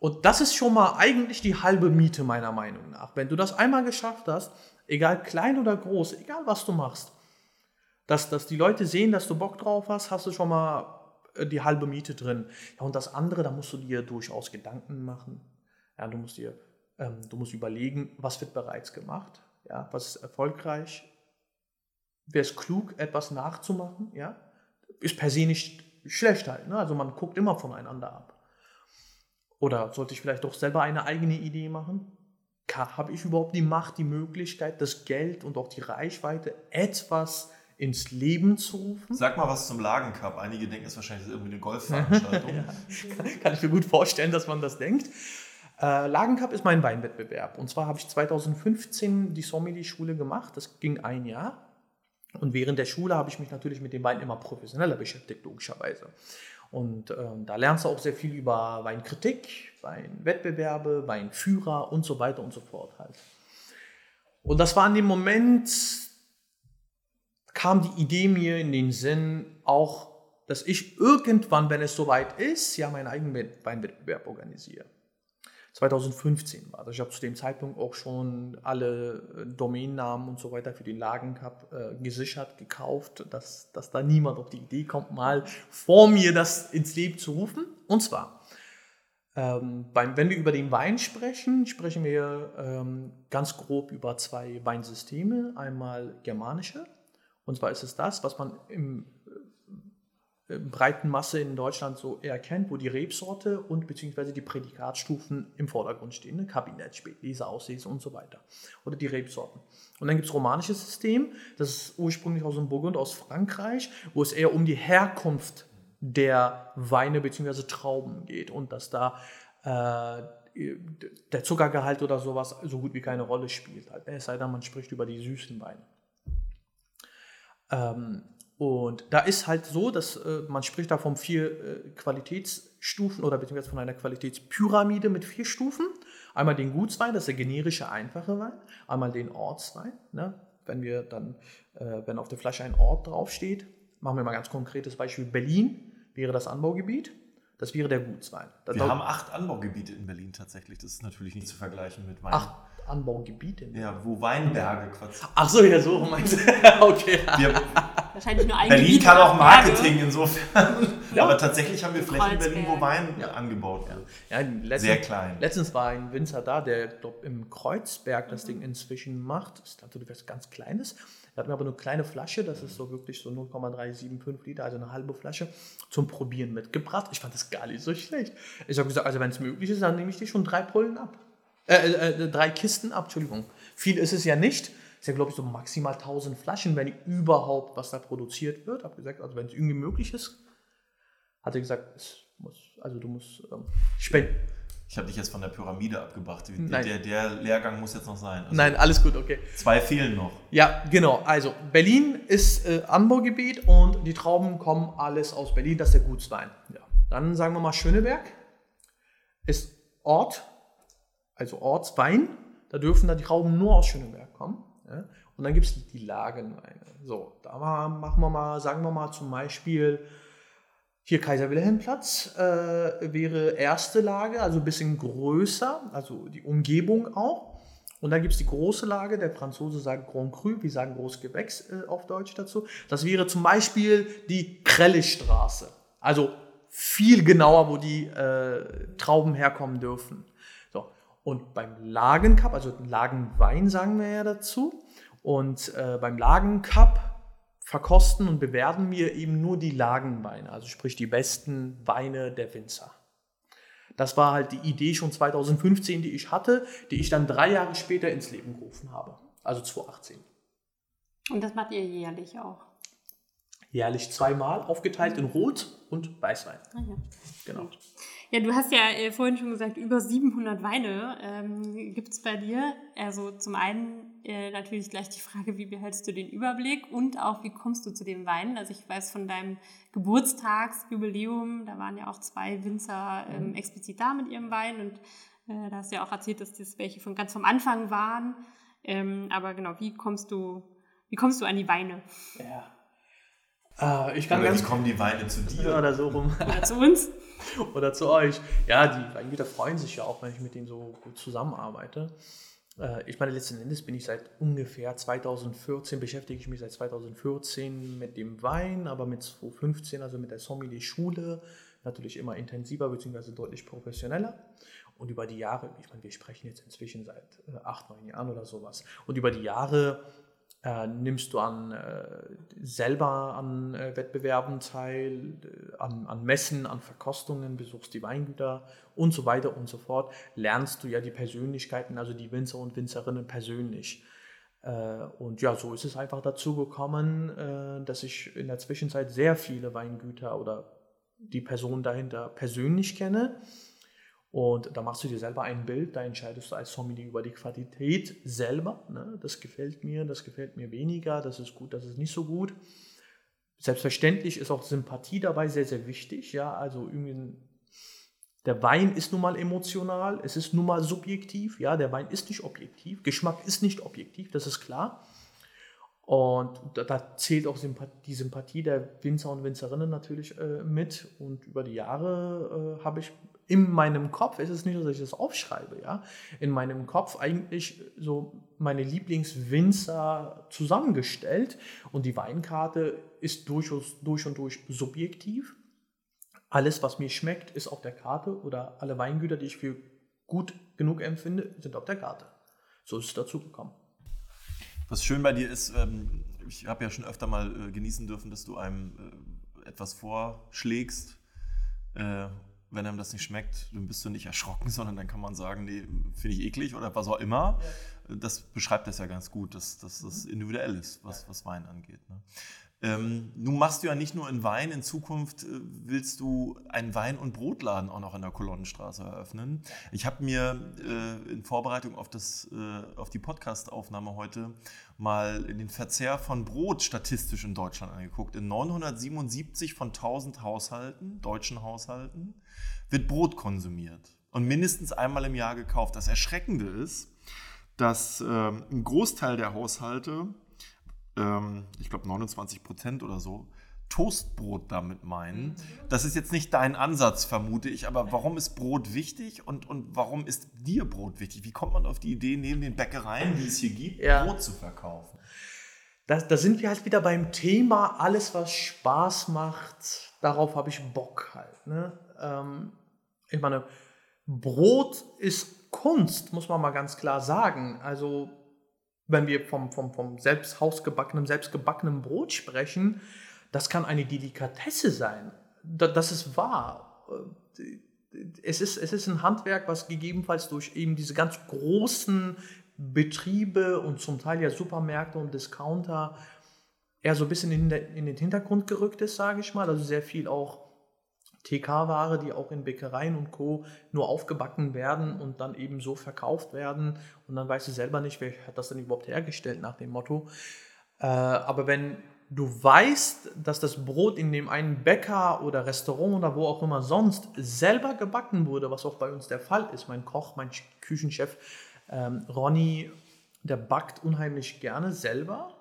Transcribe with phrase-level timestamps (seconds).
[0.00, 3.16] Und das ist schon mal eigentlich die halbe Miete meiner Meinung nach.
[3.16, 4.52] Wenn du das einmal geschafft hast,
[4.86, 7.12] egal klein oder groß, egal was du machst,
[8.08, 10.98] dass, dass die Leute sehen, dass du Bock drauf hast, hast du schon mal
[11.34, 12.46] äh, die halbe Miete drin.
[12.76, 15.40] Ja, und das andere, da musst du dir durchaus Gedanken machen.
[15.98, 16.58] Ja, du musst dir,
[16.98, 21.04] ähm, du musst überlegen, was wird bereits gemacht, ja, was ist erfolgreich.
[22.26, 24.40] Wäre es klug, etwas nachzumachen, ja,
[25.00, 26.66] ist per se nicht schlecht halt.
[26.66, 26.78] Ne?
[26.78, 28.34] Also man guckt immer voneinander ab.
[29.58, 32.12] Oder sollte ich vielleicht doch selber eine eigene Idee machen?
[32.72, 38.10] Habe ich überhaupt die Macht, die Möglichkeit, das Geld und auch die Reichweite etwas ins
[38.10, 39.14] Leben zu rufen?
[39.14, 40.36] Sag mal was zum Lagencup.
[40.36, 42.64] Einige denken, es ist wahrscheinlich irgendwie eine Golfveranstaltung.
[43.42, 45.08] Kann ich mir gut vorstellen, dass man das denkt.
[45.80, 47.56] Äh, Lagencup ist mein Weinwettbewerb.
[47.56, 50.56] Und zwar habe ich 2015 die Sommelier-Schule gemacht.
[50.56, 51.68] Das ging ein Jahr.
[52.40, 56.08] Und während der Schule habe ich mich natürlich mit dem Wein immer professioneller beschäftigt, logischerweise.
[56.70, 62.42] Und ähm, da lernst du auch sehr viel über Weinkritik, Weinwettbewerbe, Weinführer und so weiter
[62.42, 63.14] und so fort halt.
[64.42, 65.70] Und das war in dem Moment,
[67.54, 70.10] kam die Idee mir in den Sinn, auch,
[70.46, 74.84] dass ich irgendwann, wenn es soweit ist, ja meinen eigenen Weinwettbewerb organisiere.
[75.78, 76.94] 2015 war das.
[76.94, 80.98] Ich habe zu dem Zeitpunkt auch schon alle äh, Domainnamen und so weiter für den
[80.98, 86.34] Lagencup äh, gesichert, gekauft, dass, dass da niemand auf die Idee kommt, mal vor mir
[86.34, 87.64] das ins Leben zu rufen.
[87.86, 88.40] Und zwar,
[89.36, 94.60] ähm, beim, wenn wir über den Wein sprechen, sprechen wir ähm, ganz grob über zwei
[94.64, 95.52] Weinsysteme.
[95.54, 96.86] Einmal germanische,
[97.48, 99.06] und zwar ist es das, was man im
[100.48, 106.12] breiten Masse in Deutschland so erkennt, wo die Rebsorte und beziehungsweise die Prädikatstufen im Vordergrund
[106.12, 106.36] stehen.
[106.36, 106.46] Ne?
[106.46, 108.40] Kabinett, Spätlese, Auslese und so weiter.
[108.84, 109.60] Oder die Rebsorten.
[109.98, 114.22] Und dann gibt es romanisches System, das ist ursprünglich aus dem Burgund, aus Frankreich, wo
[114.22, 115.66] es eher um die Herkunft
[116.00, 117.62] der Weine bzw.
[117.62, 119.18] Trauben geht und dass da
[119.64, 120.22] äh,
[121.32, 123.88] der Zuckergehalt oder sowas so gut wie keine Rolle spielt.
[124.04, 125.82] Es sei denn, man spricht über die süßen Weine.
[127.70, 128.22] Ähm,
[128.58, 133.38] und da ist halt so, dass äh, man spricht da von vier äh, Qualitätsstufen oder
[133.38, 135.86] beziehungsweise von einer Qualitätspyramide mit vier Stufen.
[136.34, 138.52] Einmal den Gutswein, das ist der generische einfache Wein.
[138.88, 139.92] Einmal den Ortswein.
[140.10, 140.34] Ne?
[140.66, 141.36] Wenn wir dann,
[141.74, 143.66] äh, wenn auf der Flasche ein Ort draufsteht,
[144.00, 145.24] machen wir mal ein ganz konkretes Beispiel.
[145.24, 147.12] Berlin wäre das Anbaugebiet.
[147.58, 148.48] Das wäre der Gutswein.
[148.64, 150.78] Das wir haben acht Anbaugebiete in Berlin tatsächlich.
[150.78, 152.32] Das ist natürlich nicht zu vergleichen mit Wein.
[152.32, 152.54] Acht
[152.88, 153.66] Anbaugebiete?
[153.74, 155.24] Ja, wo Weinberge quasi.
[155.34, 156.52] Ach so, ja, so meinst du.
[156.80, 157.20] okay.
[157.36, 157.54] Wir,
[158.14, 160.00] Wahrscheinlich nur ein Berlin Gebiet kann auch Marketing Berge.
[160.00, 160.86] insofern.
[161.14, 161.22] Ja.
[161.24, 163.30] Aber tatsächlich haben wir Flächen in Berlin, wo Wein ja.
[163.30, 163.98] angebaut wird.
[164.28, 165.36] Ja, letztens, Sehr klein.
[165.38, 169.60] Letztens war ein Winzer da, der glaub, im Kreuzberg das Ding inzwischen macht.
[169.60, 170.96] Das ist natürlich was ganz Kleines.
[171.36, 174.76] Er hat mir aber eine kleine Flasche, das ist so wirklich so 0,375 Liter, also
[174.76, 175.46] eine halbe Flasche,
[175.88, 177.06] zum Probieren mitgebracht.
[177.12, 178.32] Ich fand das gar nicht so schlecht.
[178.66, 180.98] Ich habe gesagt, also wenn es möglich ist, dann nehme ich dir schon drei Pullen
[180.98, 181.16] ab.
[181.68, 183.44] Äh, äh, äh, drei Kisten ab, Entschuldigung.
[183.76, 187.76] Viel ist es ja nicht ist ja, glaube ich, so maximal 1000 Flaschen, wenn überhaupt
[187.76, 188.84] was da produziert wird.
[188.84, 190.38] Habe gesagt, also wenn es irgendwie möglich ist,
[191.42, 193.64] hat er gesagt, es muss, also du musst ähm,
[193.98, 194.34] spenden.
[194.90, 196.46] Ich habe dich jetzt von der Pyramide abgebracht.
[196.48, 198.44] Der, der, der, Lehrgang muss jetzt noch sein.
[198.44, 199.38] Also Nein, alles gut, okay.
[199.54, 200.32] Zwei fehlen noch.
[200.50, 201.22] Ja, genau.
[201.24, 205.76] Also Berlin ist äh, Anbaugebiet und die Trauben kommen alles aus Berlin.
[205.76, 206.50] Das ist der Gutswein.
[206.72, 206.80] Ja.
[207.10, 208.32] Dann sagen wir mal Schöneberg
[209.44, 210.42] ist Ort,
[211.38, 212.28] also Ortswein.
[212.68, 214.62] Da dürfen dann die Trauben nur aus Schöneberg kommen.
[214.86, 215.04] Ja?
[215.36, 216.80] Und dann gibt es die Lagenweine.
[217.04, 217.56] So, da
[217.88, 220.00] machen wir mal, sagen wir mal zum Beispiel,
[221.04, 222.40] hier Kaiser Wilhelm Platz äh,
[223.12, 227.56] wäre erste Lage, also ein bisschen größer, also die Umgebung auch.
[228.00, 231.70] Und dann gibt es die große Lage, der Franzose sagt Grand Cru, wir sagen Großgewächs
[231.70, 232.66] äh, auf Deutsch dazu.
[232.88, 235.68] Das wäre zum Beispiel die Krellestraße.
[235.98, 236.30] Also
[236.68, 240.24] viel genauer, wo die äh, Trauben herkommen dürfen.
[241.22, 244.82] Und beim Lagencup, also Lagenwein sagen wir ja dazu,
[245.22, 247.00] und äh, beim Lagencup
[247.60, 252.94] verkosten und bewerten wir eben nur die Lagenweine, also sprich die besten Weine der Winzer.
[253.96, 257.74] Das war halt die Idee schon 2015, die ich hatte, die ich dann drei Jahre
[257.74, 260.18] später ins Leben gerufen habe, also 2018.
[261.30, 262.67] Und das macht ihr jährlich auch?
[263.70, 266.58] Jährlich zweimal, aufgeteilt in Rot und Weißwein.
[266.74, 266.96] Ah ja.
[267.44, 267.68] Genau.
[268.30, 272.36] Ja, du hast ja äh, vorhin schon gesagt, über 700 Weine ähm, gibt es bei
[272.36, 272.74] dir.
[272.94, 277.42] Also zum einen äh, natürlich gleich die Frage, wie behältst du den Überblick und auch,
[277.42, 278.58] wie kommst du zu den Weinen?
[278.58, 279.56] Also ich weiß von deinem
[279.92, 283.54] Geburtstagsjubiläum, da waren ja auch zwei Winzer ähm, mhm.
[283.54, 284.98] explizit da mit ihrem Wein und
[285.48, 288.34] äh, da hast du ja auch erzählt, dass das welche von ganz vom Anfang waren.
[288.84, 290.62] Ähm, aber genau, wie kommst du,
[291.08, 292.02] wie kommst du an die Weine?
[292.38, 292.77] Ja.
[293.80, 295.74] Äh, ich kann oder ganz wie kommen die Weine zu dir?
[295.78, 296.34] Oder so rum.
[296.40, 297.08] Oder zu uns.
[297.74, 298.40] oder zu euch.
[298.66, 302.12] Ja, die Weingüter freuen sich ja auch, wenn ich mit denen so gut zusammenarbeite.
[302.78, 307.98] Äh, ich meine, letzten Endes bin ich seit ungefähr 2014, beschäftige ich mich seit 2014
[307.98, 311.40] mit dem Wein, aber mit 2015, also mit der Sommelier-Schule,
[311.84, 313.32] natürlich immer intensiver bzw.
[313.32, 314.36] deutlich professioneller.
[314.98, 318.28] Und über die Jahre, ich meine, wir sprechen jetzt inzwischen seit äh, acht, neun Jahren
[318.28, 318.84] oder sowas.
[319.06, 320.04] Und über die Jahre
[320.64, 322.04] äh, nimmst du an, äh,
[322.60, 328.66] selber an äh, Wettbewerben teil, äh, an, an Messen, an Verkostungen, besuchst die Weingüter
[328.96, 332.74] und so weiter und so fort, lernst du ja die Persönlichkeiten, also die Winzer und
[332.76, 334.04] Winzerinnen persönlich.
[334.62, 334.72] Äh,
[335.18, 339.36] und ja, so ist es einfach dazu gekommen, äh, dass ich in der Zwischenzeit sehr
[339.36, 340.72] viele Weingüter oder
[341.18, 343.40] die Person dahinter persönlich kenne
[344.38, 347.32] und da machst du dir selber ein Bild, da entscheidest du als Sommelier über die
[347.32, 348.86] Qualität selber.
[348.88, 349.18] Ne?
[349.20, 352.54] Das gefällt mir, das gefällt mir weniger, das ist gut, das ist nicht so gut.
[353.58, 356.32] Selbstverständlich ist auch Sympathie dabei sehr, sehr wichtig.
[356.32, 357.36] Ja, also irgendwie
[358.46, 361.58] der Wein ist nun mal emotional, es ist nun mal subjektiv.
[361.58, 365.04] Ja, der Wein ist nicht objektiv, Geschmack ist nicht objektiv, das ist klar.
[366.02, 367.58] Und da, da zählt auch
[368.06, 371.08] die Sympathie der Winzer und Winzerinnen natürlich äh, mit.
[371.18, 373.12] Und über die Jahre äh, habe ich
[373.48, 376.02] in meinem Kopf, es ist nicht so, dass ich das aufschreibe, ja,
[376.38, 381.58] in meinem Kopf eigentlich so meine Lieblingswinzer zusammengestellt
[381.90, 385.56] und die Weinkarte ist durchaus durch und durch subjektiv.
[386.50, 389.76] Alles, was mir schmeckt, ist auf der Karte oder alle Weingüter, die ich für
[390.26, 392.26] gut genug empfinde, sind auf der Karte.
[392.84, 393.72] So ist es dazu gekommen.
[394.90, 398.30] Was schön bei dir ist, ähm, ich habe ja schon öfter mal äh, genießen dürfen,
[398.30, 399.24] dass du einem
[399.64, 401.18] äh, etwas vorschlägst
[401.94, 402.28] äh,
[402.70, 405.64] wenn einem das nicht schmeckt, dann bist du nicht erschrocken, sondern dann kann man sagen,
[405.64, 407.58] nee, finde ich eklig oder was auch immer.
[408.08, 408.16] Ja.
[408.16, 412.00] Das beschreibt das ja ganz gut, dass, dass das individuell ist, was, was Wein angeht.
[412.08, 412.20] Ne?
[412.80, 415.46] Ähm, nun machst du ja nicht nur in Wein, in Zukunft äh,
[415.84, 419.64] willst du einen Wein- und Brotladen auch noch in der Kolonnenstraße eröffnen.
[419.90, 424.54] Ich habe mir äh, in Vorbereitung auf, das, äh, auf die Podcast-Aufnahme heute
[424.96, 428.36] mal den Verzehr von Brot statistisch in Deutschland angeguckt.
[428.36, 432.40] In 977 von 1000 Haushalten, deutschen Haushalten,
[432.90, 435.96] wird Brot konsumiert und mindestens einmal im Jahr gekauft.
[435.96, 437.08] Das Erschreckende ist,
[437.76, 440.28] dass äh, ein Großteil der Haushalte
[441.18, 443.48] ähm, ich glaube 29 Prozent oder so,
[443.88, 445.56] Toastbrot damit meinen.
[445.88, 449.96] Das ist jetzt nicht dein Ansatz, vermute ich, aber warum ist Brot wichtig und, und
[449.96, 451.44] warum ist dir Brot wichtig?
[451.44, 454.24] Wie kommt man auf die Idee, neben den Bäckereien, die es hier gibt, ja.
[454.24, 455.18] Brot zu verkaufen?
[456.06, 460.80] Da, da sind wir halt wieder beim Thema, alles was Spaß macht, darauf habe ich
[460.92, 461.66] Bock halt.
[461.66, 461.98] Ne?
[462.20, 462.72] Ähm,
[463.30, 463.64] ich meine,
[464.26, 467.80] Brot ist Kunst, muss man mal ganz klar sagen.
[467.82, 468.30] Also
[469.08, 473.00] wenn wir vom, vom, vom selbst hausgebackenen, selbstgebackenen Brot sprechen,
[473.50, 475.32] das kann eine Delikatesse sein.
[475.62, 477.06] Das ist wahr.
[478.42, 482.36] Es ist, es ist ein Handwerk, was gegebenenfalls durch eben diese ganz großen
[482.76, 486.16] Betriebe und zum Teil ja Supermärkte und Discounter
[487.02, 489.68] eher so ein bisschen in den Hintergrund gerückt ist, sage ich mal.
[489.68, 490.67] Also sehr viel auch
[491.48, 493.64] TK-Ware, die auch in Bäckereien und Co.
[493.92, 496.98] nur aufgebacken werden und dann eben so verkauft werden.
[497.26, 500.28] Und dann weißt du selber nicht, wer hat das denn überhaupt hergestellt nach dem Motto.
[501.00, 501.96] Äh, aber wenn
[502.30, 506.82] du weißt, dass das Brot in dem einen Bäcker oder Restaurant oder wo auch immer
[506.82, 509.88] sonst selber gebacken wurde, was auch bei uns der Fall ist.
[509.88, 511.38] Mein Koch, mein Küchenchef
[511.88, 512.90] ähm, Ronny,
[513.42, 515.54] der backt unheimlich gerne selber.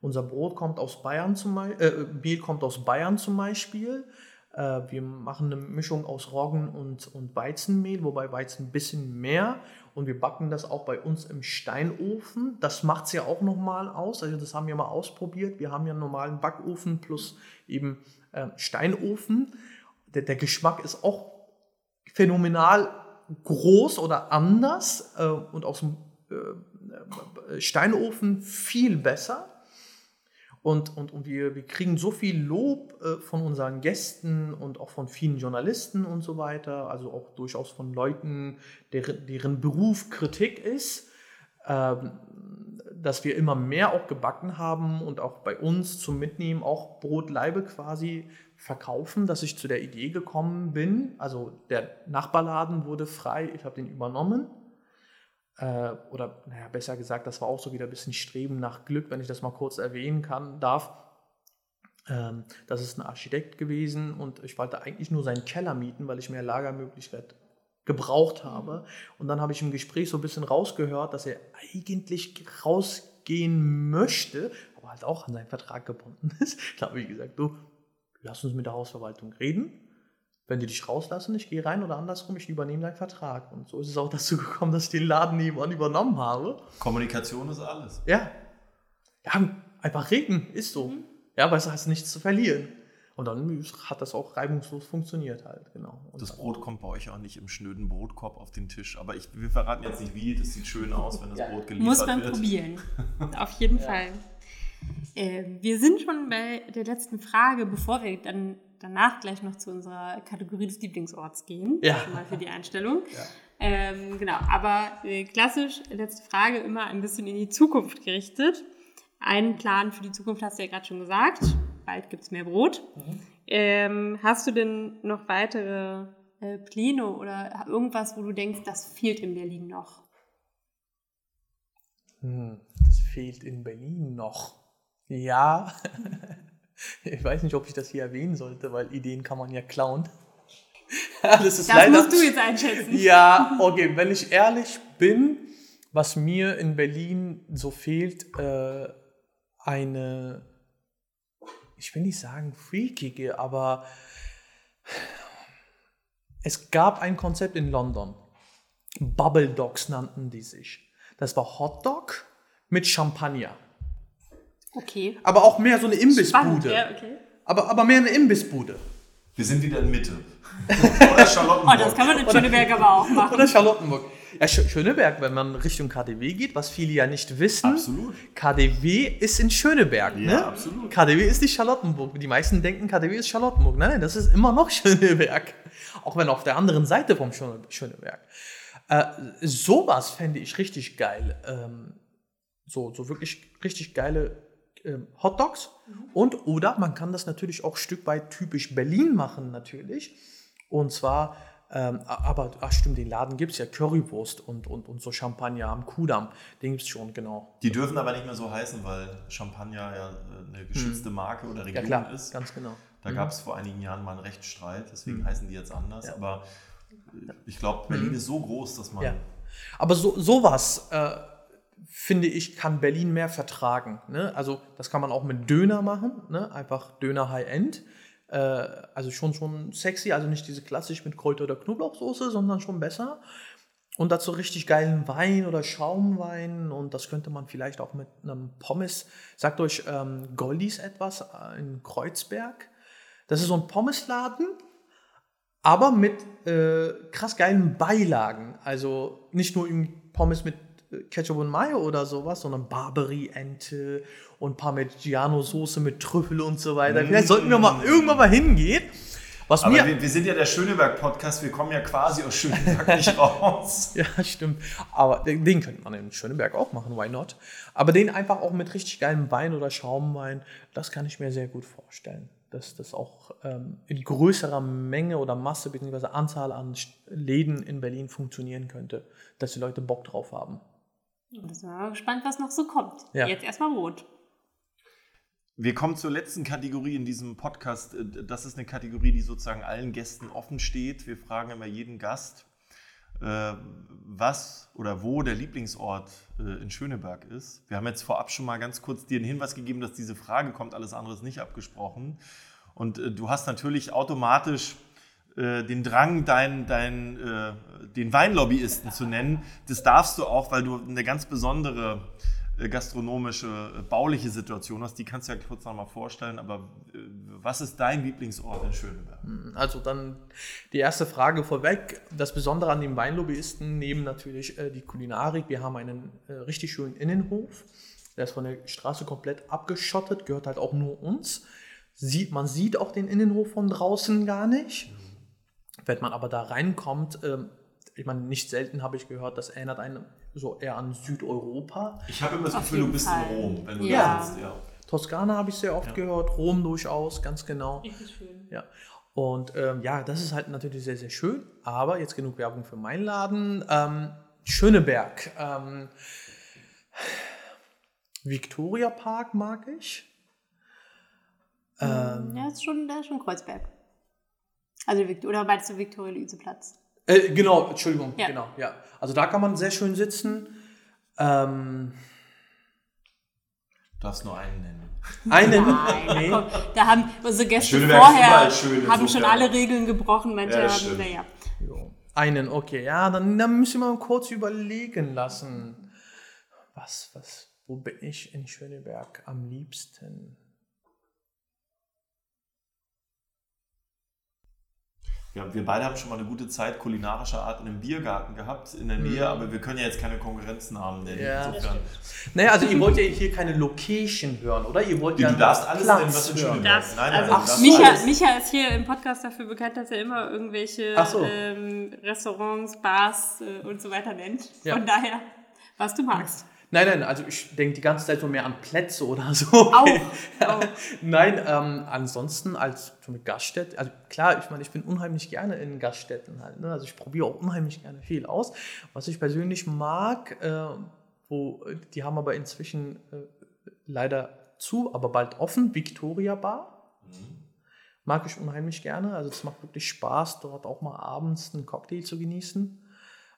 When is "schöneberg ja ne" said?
179.50-180.44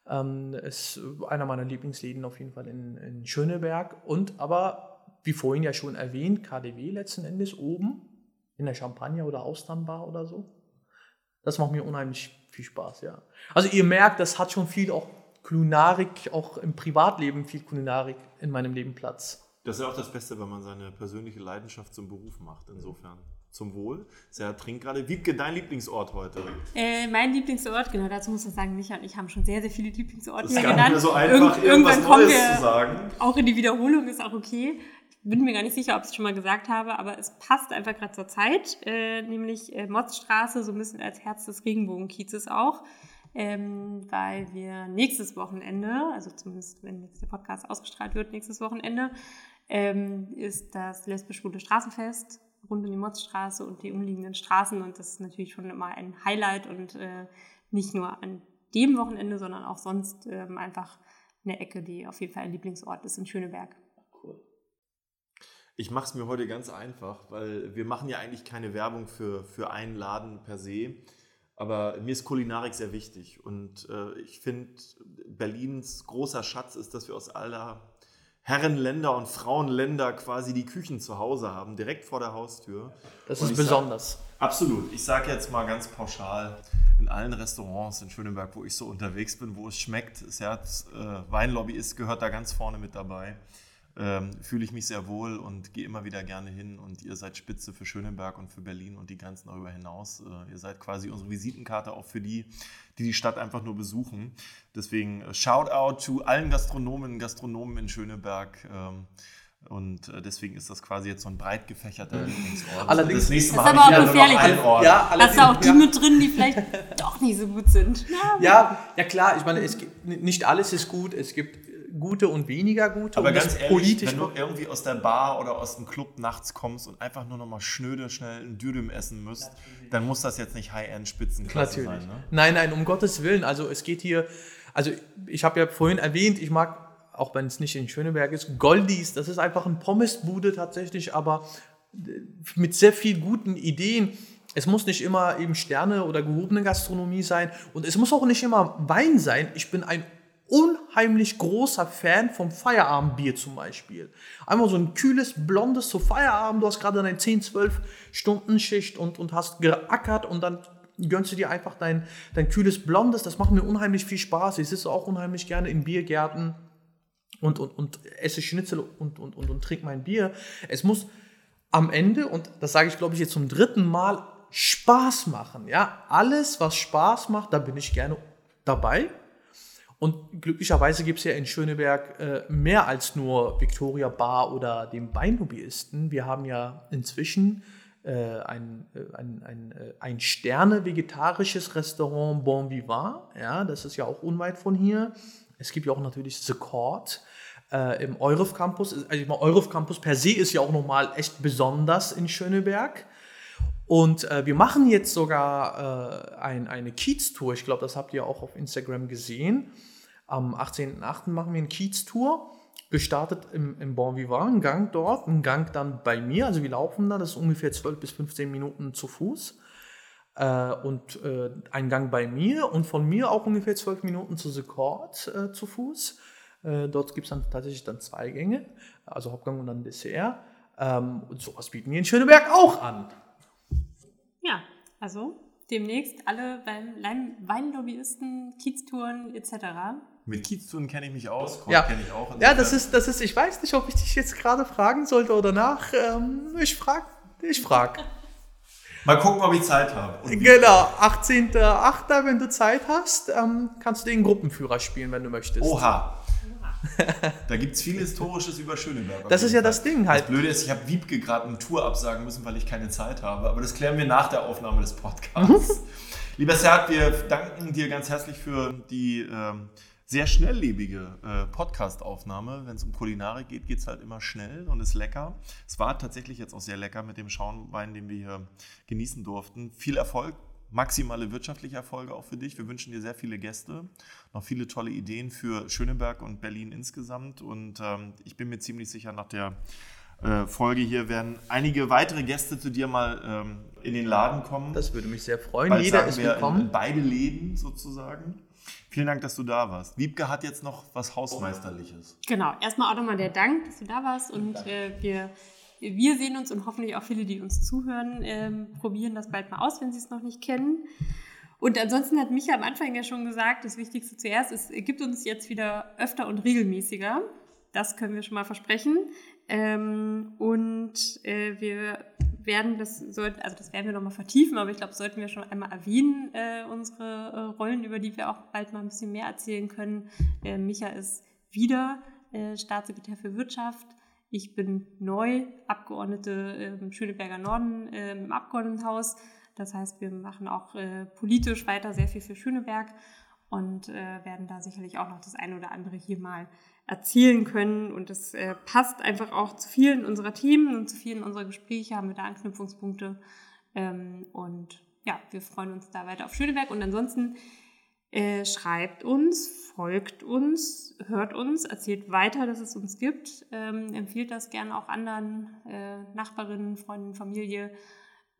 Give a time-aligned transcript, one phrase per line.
[0.08, 3.96] Ähm, ist einer meiner Lieblingsläden auf jeden Fall in, in Schöneberg.
[4.06, 8.02] Und aber, wie vorhin ja schon erwähnt, KDW letzten Endes oben
[8.56, 10.52] in der Champagner- oder Austernbar oder so.
[11.42, 13.22] Das macht mir unheimlich viel Spaß, ja.
[13.54, 15.06] Also ihr merkt, das hat schon viel auch
[15.42, 19.46] Kulinarik, auch im Privatleben viel Kulinarik in meinem Leben Platz.
[19.64, 23.18] Das ist ja auch das Beste, wenn man seine persönliche Leidenschaft zum Beruf macht, insofern.
[23.50, 24.06] Zum Wohl.
[24.30, 25.08] Sehr trinkt gerade.
[25.08, 26.42] Wiebke, dein Lieblingsort heute?
[26.74, 29.70] Äh, mein Lieblingsort, genau, dazu muss ich sagen, Micha und ich haben schon sehr, sehr
[29.70, 30.90] viele Lieblingsorte Das ist gar nicht genannt.
[30.92, 33.00] mehr so einfach, Irgend- irgendwas irgendwann kommen wir zu sagen.
[33.18, 34.78] auch in die Wiederholung, ist auch okay.
[35.10, 37.36] Ich bin mir gar nicht sicher, ob ich es schon mal gesagt habe, aber es
[37.40, 41.64] passt einfach gerade zur Zeit, äh, nämlich äh, Motzstraße, so ein bisschen als Herz des
[41.64, 42.82] Regenbogenkiezes auch.
[43.34, 49.10] Ähm, weil wir nächstes Wochenende, also zumindest wenn jetzt der Podcast ausgestrahlt wird, nächstes Wochenende,
[49.68, 54.82] ähm, ist das lesbisch-schwule Straßenfest rund um die Motzstraße und die umliegenden Straßen.
[54.82, 57.26] Und das ist natürlich schon immer ein Highlight und äh,
[57.70, 58.42] nicht nur an
[58.74, 60.98] dem Wochenende, sondern auch sonst ähm, einfach
[61.44, 63.74] eine Ecke, die auf jeden Fall ein Lieblingsort ist in Schöneberg.
[65.76, 69.44] Ich mache es mir heute ganz einfach, weil wir machen ja eigentlich keine Werbung für,
[69.44, 70.96] für einen Laden per se.
[71.56, 73.44] Aber mir ist Kulinarik sehr wichtig.
[73.44, 74.74] Und äh, ich finde,
[75.26, 77.94] Berlins großer Schatz ist, dass wir aus aller
[78.42, 82.92] Herrenländer und Frauenländer quasi die Küchen zu Hause haben, direkt vor der Haustür.
[83.28, 84.18] Das Und ist ich sag- besonders.
[84.38, 84.92] Absolut.
[84.92, 86.56] Ich sage jetzt mal ganz pauschal,
[86.98, 90.86] in allen Restaurants in Schöneberg, wo ich so unterwegs bin, wo es schmeckt, das Herz
[90.94, 93.36] äh, Weinlobby ist, gehört da ganz vorne mit dabei.
[93.98, 96.78] Ähm, Fühle ich mich sehr wohl und gehe immer wieder gerne hin.
[96.78, 100.20] Und ihr seid Spitze für Schöneberg und für Berlin und die Grenzen darüber hinaus.
[100.20, 102.46] Äh, ihr seid quasi unsere Visitenkarte auch für die,
[103.00, 104.32] die die Stadt einfach nur besuchen.
[104.74, 108.58] Deswegen äh, Shoutout zu allen Gastronomen und Gastronomen in Schöneberg.
[108.72, 109.06] Ähm,
[109.68, 112.88] und äh, deswegen ist das quasi jetzt so ein breit gefächerter Lieblingsort.
[112.88, 114.38] Allerdings- das nächste Das Mal ist habe ich aber ja auch nur noch gefährlich.
[114.58, 114.84] einen Ort.
[114.84, 115.74] Ja, Hast du auch die ja.
[115.74, 116.58] mit drin, die vielleicht
[117.00, 118.06] doch nicht so gut sind?
[118.10, 121.58] Na, Ja, ja klar, ich meine, es gibt, nicht alles ist gut, es gibt
[121.98, 123.18] gute und weniger gute.
[123.18, 126.54] Aber ganz ehrlich, politisch wenn du irgendwie aus der Bar oder aus dem Club nachts
[126.54, 129.50] kommst und einfach nur noch mal schnöde schnell ein Dürüm essen müsst,
[129.90, 132.02] dann muss das jetzt nicht High-End-Spitzenklasse Natürlich.
[132.02, 132.08] sein.
[132.08, 132.24] Ne?
[132.30, 133.44] Nein, nein, um Gottes Willen.
[133.44, 134.26] Also es geht hier,
[134.74, 134.90] also
[135.26, 136.78] ich habe ja vorhin erwähnt, ich mag,
[137.12, 141.46] auch wenn es nicht in Schöneberg ist, Goldies, das ist einfach ein Pommesbude tatsächlich, aber
[141.94, 142.20] äh,
[142.54, 144.16] mit sehr viel guten Ideen.
[144.54, 148.42] Es muss nicht immer eben Sterne oder gehobene Gastronomie sein und es muss auch nicht
[148.42, 149.48] immer Wein sein.
[149.54, 150.04] Ich bin ein
[150.50, 154.12] unheimlich großer Fan vom Feierabendbier zum Beispiel.
[154.46, 157.80] Einmal so ein kühles, blondes zu Feierabend, du hast gerade deine 10, 12
[158.12, 160.58] Stunden Schicht und, und hast geackert und dann
[161.08, 163.22] gönnst du dir einfach dein, dein kühles Blondes.
[163.22, 164.58] Das macht mir unheimlich viel Spaß.
[164.58, 166.54] Ich sitze auch unheimlich gerne in Biergärten
[167.40, 170.32] und, und, und esse Schnitzel und, und, und, und trinke mein Bier.
[170.68, 171.06] Es muss
[171.70, 175.68] am Ende, und das sage ich glaube ich jetzt zum dritten Mal, Spaß machen.
[175.68, 178.16] Ja, alles, was Spaß macht, da bin ich gerne
[178.64, 179.08] dabei.
[180.00, 185.14] Und glücklicherweise gibt es ja in Schöneberg äh, mehr als nur Victoria Bar oder den
[185.14, 186.10] Weinlobbyisten.
[186.10, 187.62] Wir haben ja inzwischen
[188.02, 193.18] äh, ein, äh, ein, ein, äh, ein Sterne-vegetarisches Restaurant Bon Vivant.
[193.38, 195.12] Ja, das ist ja auch unweit von hier.
[195.58, 197.20] Es gibt ja auch natürlich The Court
[197.70, 198.94] äh, im Euref Campus.
[198.94, 203.04] Also ich meine, Euref Campus per se ist ja auch nochmal echt besonders in Schöneberg.
[203.86, 207.52] Und äh, wir machen jetzt sogar äh, ein, eine Kiez-Tour.
[207.52, 209.70] Ich glaube, das habt ihr auch auf Instagram gesehen.
[210.30, 211.30] Am 18.08.
[211.30, 212.52] machen wir eine Kiez-Tour.
[212.90, 216.46] Gestartet im, im Bon Vivant, ein Gang dort, ein Gang dann bei mir.
[216.46, 219.58] Also wir laufen da, das ist ungefähr 12 bis 15 Minuten zu Fuß.
[220.36, 224.50] Äh, und äh, ein Gang bei mir und von mir auch ungefähr 12 Minuten zu
[224.50, 226.18] The Court äh, zu Fuß.
[226.62, 228.66] Äh, dort gibt es dann tatsächlich dann zwei Gänge,
[229.06, 230.38] also Hauptgang und dann Dessert.
[230.78, 233.08] Ähm, und sowas bieten wir in Schöneberg auch an.
[234.42, 234.62] Ja,
[234.98, 236.94] also demnächst alle beim
[237.46, 239.52] Weinlobbyisten, Kieztouren etc.
[240.26, 242.40] Mit Kieztouren kenne ich mich aus, Kort Ja, kenne ich auch.
[242.40, 245.32] ja das, ist, das ist, ich weiß nicht, ob ich dich jetzt gerade fragen sollte
[245.32, 245.92] oder nach.
[245.92, 247.04] Ähm, ich frag,
[247.42, 247.98] ich frag.
[249.04, 250.28] Mal gucken, ob ich Zeit habe.
[250.36, 255.62] Genau, 18.08., wenn du Zeit hast, ähm, kannst du den Gruppenführer spielen, wenn du möchtest.
[255.62, 256.18] Oha.
[257.48, 259.28] da gibt es viel Historisches über Schöneberg.
[259.28, 259.82] Das ist ja das.
[259.82, 260.22] Ding halt.
[260.22, 263.22] Das Blöde ist, ich habe Wiebke gerade eine Tour absagen müssen, weil ich keine Zeit
[263.22, 263.48] habe.
[263.48, 265.82] Aber das klären wir nach der Aufnahme des Podcasts.
[266.36, 269.68] Lieber Serhat, wir danken dir ganz herzlich für die ähm,
[270.10, 272.62] sehr schnelllebige äh, Podcast-Aufnahme.
[272.66, 275.38] Wenn es um Kulinarik geht, geht es halt immer schnell und ist lecker.
[275.68, 278.48] Es war tatsächlich jetzt auch sehr lecker mit dem Schaumwein, den wir hier
[278.88, 279.70] genießen durften.
[279.70, 280.34] Viel Erfolg,
[280.72, 282.58] maximale wirtschaftliche Erfolge auch für dich.
[282.58, 283.88] Wir wünschen dir sehr viele Gäste,
[284.34, 287.40] noch viele tolle Ideen für Schöneberg und Berlin insgesamt.
[287.40, 289.58] Und ähm, ich bin mir ziemlich sicher, nach der
[290.24, 294.72] äh, Folge hier werden einige weitere Gäste zu dir mal ähm, in den Laden kommen.
[294.72, 295.80] Das würde mich sehr freuen.
[295.80, 296.70] Jeder ist willkommen.
[296.72, 298.42] beide Läden sozusagen.
[298.88, 299.96] Vielen Dank, dass du da warst.
[299.98, 302.18] Wiebke hat jetzt noch was Hausmeisterliches.
[302.26, 305.30] Genau, erstmal auch nochmal der Dank, dass du da warst und äh, wir,
[305.80, 309.58] wir sehen uns und hoffentlich auch viele, die uns zuhören, ähm, probieren das bald mal
[309.58, 310.84] aus, wenn sie es noch nicht kennen.
[311.60, 315.24] Und ansonsten hat Micha am Anfang ja schon gesagt, das Wichtigste zuerst ist, gibt uns
[315.24, 317.22] jetzt wieder öfter und regelmäßiger.
[317.72, 318.96] Das können wir schon mal versprechen.
[319.52, 320.94] Ähm, und
[321.24, 322.04] äh, wir
[322.44, 325.42] werden das sollten, also das werden wir nochmal vertiefen, aber ich glaube, sollten wir schon
[325.42, 329.26] einmal erwähnen, äh, unsere äh, Rollen, über die wir auch bald mal ein bisschen mehr
[329.26, 330.08] erzählen können.
[330.44, 333.88] Äh, Micha ist wieder äh, Staatssekretär für Wirtschaft.
[334.30, 339.16] Ich bin neu Abgeordnete im Schöneberger Norden äh, im Abgeordnetenhaus.
[339.56, 342.94] Das heißt, wir machen auch äh, politisch weiter sehr viel für Schöneberg
[343.48, 346.46] und werden da sicherlich auch noch das eine oder andere hier mal
[346.90, 347.92] erzielen können.
[347.92, 351.96] Und das äh, passt einfach auch zu vielen unserer Themen und zu vielen unserer Gespräche,
[351.96, 353.20] haben wir da Anknüpfungspunkte.
[353.76, 356.70] Ähm, und ja, wir freuen uns da weiter auf Schöneberg.
[356.70, 357.36] Und ansonsten
[358.10, 364.32] äh, schreibt uns, folgt uns, hört uns, erzählt weiter, dass es uns gibt, ähm, empfiehlt
[364.32, 367.72] das gerne auch anderen äh, Nachbarinnen, Freunden, Familie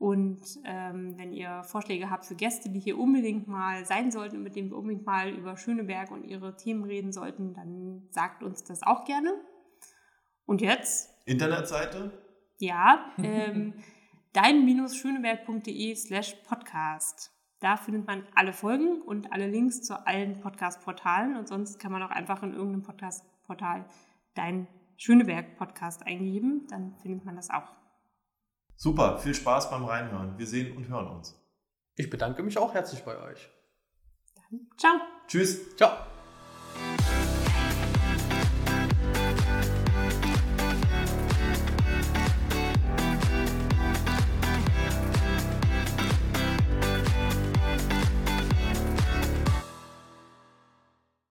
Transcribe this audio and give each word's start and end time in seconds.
und 0.01 0.41
ähm, 0.65 1.19
wenn 1.19 1.35
ihr 1.35 1.63
Vorschläge 1.63 2.09
habt 2.09 2.25
für 2.25 2.35
Gäste, 2.35 2.71
die 2.71 2.81
hier 2.81 2.99
unbedingt 2.99 3.49
mal 3.49 3.85
sein 3.85 4.11
sollten 4.11 4.39
und 4.39 4.45
mit 4.45 4.57
denen 4.57 4.71
wir 4.71 4.79
unbedingt 4.79 5.05
mal 5.05 5.29
über 5.29 5.59
Schöneberg 5.59 6.11
und 6.11 6.25
ihre 6.25 6.57
Themen 6.57 6.85
reden 6.85 7.13
sollten, 7.13 7.53
dann 7.53 8.09
sagt 8.09 8.43
uns 8.43 8.65
das 8.65 8.83
auch 8.83 9.05
gerne. 9.05 9.39
Und 10.47 10.63
jetzt? 10.63 11.11
Internetseite? 11.27 12.13
Ja, 12.57 13.13
ähm, 13.23 13.75
dein-schöneberg.de 14.33 15.95
slash 15.95 16.35
podcast. 16.49 17.31
Da 17.61 17.77
findet 17.77 18.07
man 18.07 18.27
alle 18.35 18.55
Folgen 18.55 19.03
und 19.03 19.35
alle 19.35 19.49
Links 19.49 19.83
zu 19.83 20.07
allen 20.07 20.41
Podcast-Portalen. 20.41 21.37
Und 21.37 21.47
sonst 21.47 21.79
kann 21.79 21.93
man 21.93 22.03
auch 22.03 22.11
einfach 22.11 22.43
in 22.43 22.55
irgendeinem 22.55 22.85
Podcast-Portal 22.85 23.85
dein 24.35 24.67
Schöneberg-Podcast 24.97 26.07
eingeben. 26.07 26.67
Dann 26.71 26.97
findet 27.03 27.27
man 27.27 27.37
das 27.37 27.51
auch. 27.51 27.80
Super, 28.83 29.19
viel 29.19 29.35
Spaß 29.35 29.69
beim 29.69 29.85
Reinhören. 29.85 30.39
Wir 30.39 30.47
sehen 30.47 30.75
und 30.75 30.89
hören 30.89 31.07
uns. 31.07 31.39
Ich 31.97 32.09
bedanke 32.09 32.43
mich 32.43 32.57
auch 32.57 32.73
herzlich 32.73 33.03
bei 33.05 33.15
euch. 33.21 33.51
Dann, 34.35 34.71
ciao. 34.79 34.95
Tschüss. 35.29 35.77
Ciao. 35.77 35.99